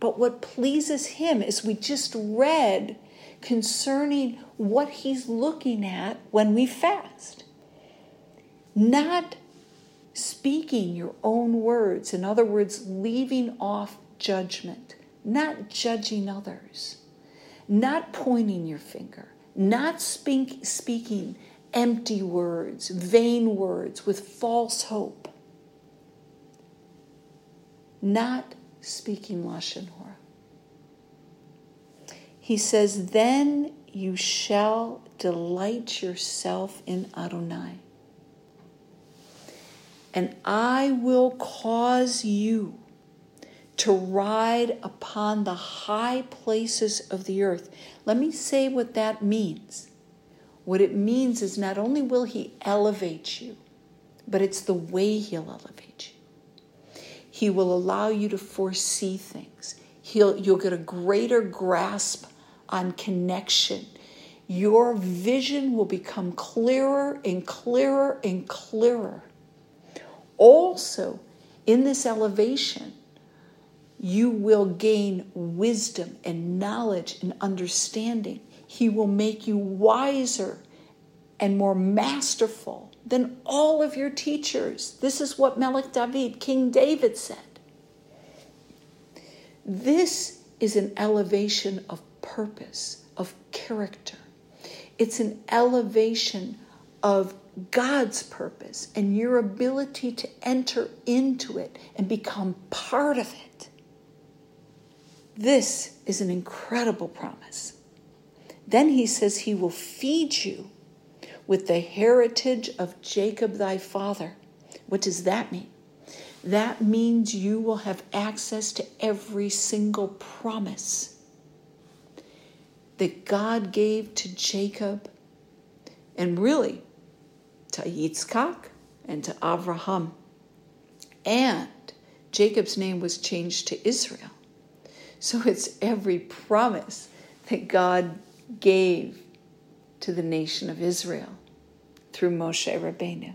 but 0.00 0.18
what 0.18 0.42
pleases 0.42 1.06
Him, 1.06 1.42
as 1.42 1.64
we 1.64 1.74
just 1.74 2.14
read 2.16 2.96
concerning 3.40 4.38
what 4.56 4.88
He's 4.90 5.28
looking 5.28 5.84
at 5.84 6.18
when 6.30 6.54
we 6.54 6.66
fast. 6.66 7.44
Not 8.74 9.36
speaking 10.12 10.96
your 10.96 11.14
own 11.22 11.60
words, 11.60 12.12
in 12.12 12.24
other 12.24 12.44
words, 12.44 12.84
leaving 12.86 13.56
off 13.60 13.96
judgment, 14.18 14.96
not 15.24 15.68
judging 15.68 16.28
others, 16.28 16.98
not 17.68 18.12
pointing 18.12 18.66
your 18.66 18.78
finger, 18.78 19.28
not 19.54 20.00
speak, 20.00 20.64
speaking 20.66 21.36
empty 21.74 22.22
words, 22.22 22.88
vain 22.88 23.56
words 23.56 24.06
with 24.06 24.20
false 24.20 24.84
hope, 24.84 25.28
not 28.00 28.54
speaking 28.80 29.44
Lashon 29.44 29.88
Hora. 29.88 30.16
He 32.38 32.56
says, 32.56 33.06
Then 33.06 33.72
you 33.88 34.16
shall 34.16 35.02
delight 35.18 36.02
yourself 36.02 36.82
in 36.86 37.10
Adonai 37.16 37.78
and 40.14 40.36
I 40.44 40.92
will 40.92 41.32
cause 41.32 42.24
you 42.24 42.78
to 43.78 43.92
ride 43.92 44.78
upon 44.82 45.42
the 45.42 45.54
high 45.54 46.22
places 46.30 47.00
of 47.10 47.24
the 47.24 47.42
earth. 47.42 47.68
Let 48.06 48.16
me 48.16 48.30
say 48.30 48.68
what 48.68 48.94
that 48.94 49.22
means. 49.22 49.88
What 50.64 50.80
it 50.80 50.94
means 50.94 51.42
is 51.42 51.58
not 51.58 51.78
only 51.78 52.02
will 52.02 52.24
He 52.24 52.54
elevate 52.62 53.40
you, 53.40 53.56
but 54.26 54.42
it's 54.42 54.60
the 54.60 54.74
way 54.74 55.18
He'll 55.18 55.50
elevate 55.50 56.12
you. 56.12 57.02
He 57.30 57.50
will 57.50 57.74
allow 57.74 58.08
you 58.08 58.28
to 58.28 58.38
foresee 58.38 59.16
things. 59.16 59.74
He'll, 60.00 60.36
you'll 60.36 60.58
get 60.58 60.72
a 60.72 60.78
greater 60.78 61.40
grasp 61.40 62.26
on 62.68 62.92
connection. 62.92 63.86
Your 64.46 64.94
vision 64.94 65.76
will 65.76 65.84
become 65.84 66.32
clearer 66.32 67.20
and 67.24 67.46
clearer 67.46 68.20
and 68.22 68.46
clearer 68.46 69.22
also, 70.36 71.20
in 71.66 71.84
this 71.84 72.04
elevation, 72.04 72.94
you 73.98 74.30
will 74.30 74.66
gain 74.66 75.30
wisdom 75.34 76.16
and 76.24 76.58
knowledge 76.58 77.18
and 77.22 77.34
understanding. 77.40 78.40
He 78.74 78.88
will 78.88 79.06
make 79.06 79.46
you 79.46 79.56
wiser 79.56 80.58
and 81.38 81.56
more 81.56 81.76
masterful 81.76 82.90
than 83.06 83.36
all 83.46 83.84
of 83.84 83.94
your 83.94 84.10
teachers. 84.10 84.98
This 85.00 85.20
is 85.20 85.38
what 85.38 85.56
Melech 85.56 85.92
David, 85.92 86.40
King 86.40 86.72
David, 86.72 87.16
said. 87.16 87.60
This 89.64 90.42
is 90.58 90.74
an 90.74 90.92
elevation 90.96 91.84
of 91.88 92.02
purpose, 92.20 93.04
of 93.16 93.32
character. 93.52 94.18
It's 94.98 95.20
an 95.20 95.44
elevation 95.50 96.58
of 97.00 97.32
God's 97.70 98.24
purpose 98.24 98.88
and 98.96 99.16
your 99.16 99.38
ability 99.38 100.10
to 100.10 100.28
enter 100.42 100.88
into 101.06 101.58
it 101.58 101.78
and 101.94 102.08
become 102.08 102.56
part 102.70 103.18
of 103.18 103.32
it. 103.46 103.68
This 105.36 105.96
is 106.06 106.20
an 106.20 106.28
incredible 106.28 107.06
promise. 107.06 107.73
Then 108.66 108.90
he 108.90 109.06
says 109.06 109.38
he 109.38 109.54
will 109.54 109.70
feed 109.70 110.44
you 110.44 110.70
with 111.46 111.66
the 111.66 111.80
heritage 111.80 112.70
of 112.78 113.00
Jacob 113.02 113.54
thy 113.54 113.78
father. 113.78 114.34
What 114.86 115.02
does 115.02 115.24
that 115.24 115.52
mean? 115.52 115.68
That 116.42 116.82
means 116.82 117.34
you 117.34 117.58
will 117.60 117.78
have 117.78 118.02
access 118.12 118.72
to 118.74 118.86
every 119.00 119.48
single 119.48 120.08
promise 120.08 121.16
that 122.98 123.24
God 123.24 123.72
gave 123.72 124.14
to 124.16 124.34
Jacob 124.34 125.10
and 126.16 126.38
really 126.38 126.82
to 127.72 127.82
Yitzchak 127.82 128.66
and 129.06 129.24
to 129.24 129.32
Avraham. 129.34 130.12
And 131.24 131.68
Jacob's 132.30 132.76
name 132.76 133.00
was 133.00 133.18
changed 133.18 133.68
to 133.68 133.88
Israel. 133.88 134.30
So 135.18 135.42
it's 135.46 135.78
every 135.80 136.18
promise 136.18 137.08
that 137.48 137.68
God 137.68 138.18
gave 138.60 139.22
to 140.00 140.12
the 140.12 140.22
nation 140.22 140.70
of 140.70 140.82
Israel 140.82 141.30
through 142.12 142.30
Moshe 142.30 142.72
Rabbeinu. 142.80 143.34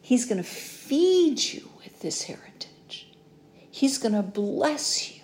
He's 0.00 0.26
going 0.26 0.38
to 0.38 0.48
feed 0.48 1.42
you 1.42 1.68
with 1.84 2.00
this 2.00 2.24
heritage. 2.24 3.08
He's 3.70 3.98
going 3.98 4.14
to 4.14 4.22
bless 4.22 5.14
you 5.14 5.20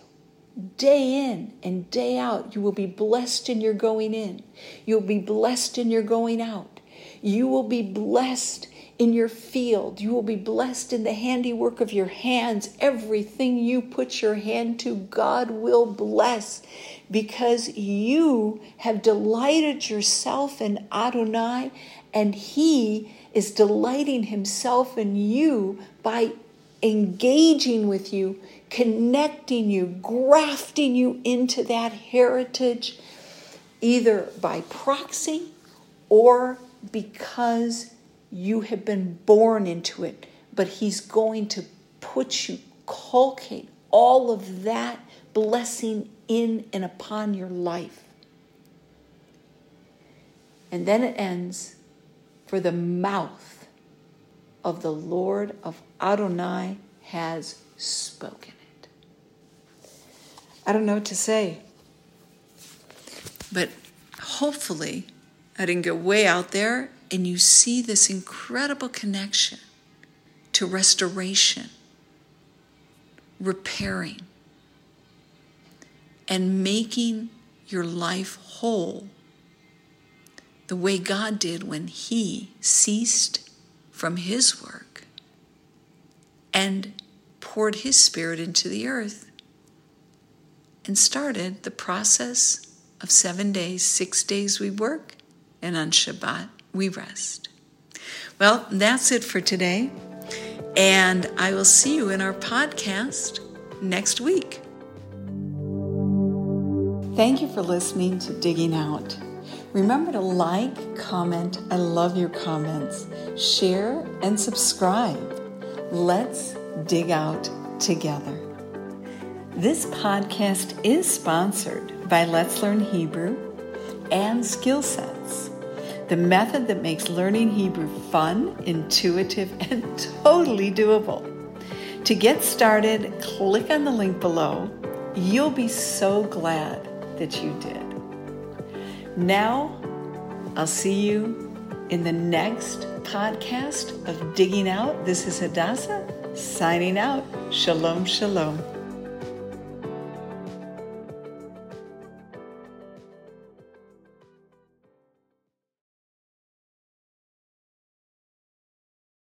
day 0.76 1.30
in 1.30 1.52
and 1.62 1.90
day 1.90 2.18
out. 2.18 2.54
You 2.54 2.60
will 2.60 2.72
be 2.72 2.86
blessed 2.86 3.48
in 3.48 3.60
your 3.60 3.74
going 3.74 4.14
in. 4.14 4.42
You'll 4.84 5.00
be 5.00 5.18
blessed 5.18 5.76
in 5.78 5.90
your 5.90 6.02
going 6.02 6.40
out. 6.40 6.75
You 7.22 7.48
will 7.48 7.62
be 7.62 7.82
blessed 7.82 8.68
in 8.98 9.12
your 9.12 9.28
field. 9.28 10.00
You 10.00 10.12
will 10.12 10.22
be 10.22 10.36
blessed 10.36 10.92
in 10.92 11.04
the 11.04 11.12
handiwork 11.12 11.80
of 11.80 11.92
your 11.92 12.06
hands. 12.06 12.70
Everything 12.80 13.58
you 13.58 13.82
put 13.82 14.22
your 14.22 14.36
hand 14.36 14.80
to, 14.80 14.94
God 14.94 15.50
will 15.50 15.86
bless 15.86 16.62
because 17.10 17.76
you 17.76 18.60
have 18.78 19.02
delighted 19.02 19.88
yourself 19.90 20.60
in 20.60 20.86
Adonai 20.90 21.70
and 22.14 22.34
He 22.34 23.14
is 23.34 23.50
delighting 23.50 24.24
Himself 24.24 24.96
in 24.96 25.16
you 25.16 25.78
by 26.02 26.32
engaging 26.82 27.88
with 27.88 28.12
you, 28.12 28.40
connecting 28.70 29.70
you, 29.70 29.86
grafting 30.02 30.94
you 30.94 31.20
into 31.24 31.62
that 31.64 31.92
heritage, 31.92 32.98
either 33.80 34.28
by 34.40 34.62
proxy 34.62 35.48
or 36.08 36.58
because 36.92 37.92
you 38.30 38.62
have 38.62 38.84
been 38.84 39.18
born 39.26 39.66
into 39.66 40.04
it, 40.04 40.26
but 40.54 40.68
He's 40.68 41.00
going 41.00 41.48
to 41.48 41.64
put 42.00 42.48
you, 42.48 42.58
culcate 42.86 43.68
all 43.90 44.30
of 44.30 44.62
that 44.64 45.00
blessing 45.32 46.10
in 46.28 46.64
and 46.72 46.84
upon 46.84 47.34
your 47.34 47.48
life. 47.48 48.04
And 50.70 50.86
then 50.86 51.02
it 51.02 51.14
ends 51.16 51.76
for 52.46 52.60
the 52.60 52.72
mouth 52.72 53.66
of 54.64 54.82
the 54.82 54.92
Lord 54.92 55.56
of 55.62 55.80
Adonai 56.00 56.78
has 57.02 57.60
spoken 57.76 58.52
it. 58.72 58.88
I 60.66 60.72
don't 60.72 60.84
know 60.84 60.94
what 60.94 61.04
to 61.06 61.16
say, 61.16 61.60
but 63.52 63.70
hopefully, 64.20 65.06
I 65.58 65.66
didn't 65.66 65.82
go 65.82 65.94
way 65.94 66.26
out 66.26 66.50
there 66.50 66.90
and 67.10 67.26
you 67.26 67.38
see 67.38 67.80
this 67.82 68.10
incredible 68.10 68.88
connection 68.88 69.58
to 70.52 70.66
restoration, 70.66 71.70
repairing, 73.40 74.22
and 76.28 76.62
making 76.62 77.30
your 77.68 77.84
life 77.84 78.36
whole 78.42 79.08
the 80.66 80.76
way 80.76 80.98
God 80.98 81.38
did 81.38 81.62
when 81.62 81.86
He 81.86 82.50
ceased 82.60 83.48
from 83.90 84.16
His 84.16 84.62
work 84.62 85.04
and 86.52 86.92
poured 87.40 87.76
His 87.76 87.98
Spirit 87.98 88.40
into 88.40 88.68
the 88.68 88.88
earth 88.88 89.30
and 90.84 90.98
started 90.98 91.62
the 91.62 91.70
process 91.70 92.66
of 93.00 93.10
seven 93.10 93.52
days, 93.52 93.84
six 93.84 94.24
days 94.24 94.58
we 94.58 94.70
work, 94.70 95.15
and 95.66 95.76
on 95.76 95.90
Shabbat 95.90 96.48
we 96.72 96.88
rest. 96.88 97.48
Well, 98.38 98.66
that's 98.70 99.10
it 99.10 99.24
for 99.24 99.40
today. 99.40 99.90
And 100.76 101.28
I 101.36 101.52
will 101.52 101.64
see 101.64 101.96
you 101.96 102.10
in 102.10 102.20
our 102.20 102.34
podcast 102.34 103.40
next 103.82 104.20
week. 104.20 104.60
Thank 107.16 107.42
you 107.42 107.48
for 107.48 107.62
listening 107.62 108.20
to 108.20 108.32
Digging 108.34 108.74
Out. 108.74 109.18
Remember 109.72 110.12
to 110.12 110.20
like, 110.20 110.96
comment, 110.96 111.58
I 111.70 111.76
love 111.76 112.16
your 112.16 112.28
comments, 112.28 113.06
share, 113.36 114.06
and 114.22 114.38
subscribe. 114.38 115.18
Let's 115.90 116.54
dig 116.86 117.10
out 117.10 117.50
together. 117.80 118.38
This 119.56 119.86
podcast 119.86 120.78
is 120.84 121.10
sponsored 121.10 122.08
by 122.08 122.24
Let's 122.26 122.62
Learn 122.62 122.80
Hebrew 122.80 123.36
and 124.10 124.44
Skill 124.44 124.82
Sets, 124.82 125.15
the 126.08 126.16
method 126.16 126.68
that 126.68 126.82
makes 126.82 127.08
learning 127.08 127.50
Hebrew 127.50 127.88
fun, 128.10 128.56
intuitive, 128.64 129.52
and 129.72 129.82
totally 130.22 130.70
doable. 130.70 131.24
To 132.04 132.14
get 132.14 132.44
started, 132.44 133.12
click 133.20 133.70
on 133.70 133.84
the 133.84 133.90
link 133.90 134.20
below. 134.20 134.70
You'll 135.14 135.50
be 135.50 135.68
so 135.68 136.24
glad 136.24 136.84
that 137.18 137.42
you 137.42 137.52
did. 137.60 139.16
Now, 139.16 139.80
I'll 140.56 140.66
see 140.66 140.94
you 140.94 141.52
in 141.88 142.04
the 142.04 142.12
next 142.12 142.80
podcast 143.02 144.06
of 144.06 144.34
Digging 144.34 144.68
Out. 144.68 145.04
This 145.04 145.26
is 145.26 145.38
Hadassah 145.38 146.06
signing 146.36 146.98
out. 146.98 147.24
Shalom, 147.50 148.04
shalom. 148.04 148.75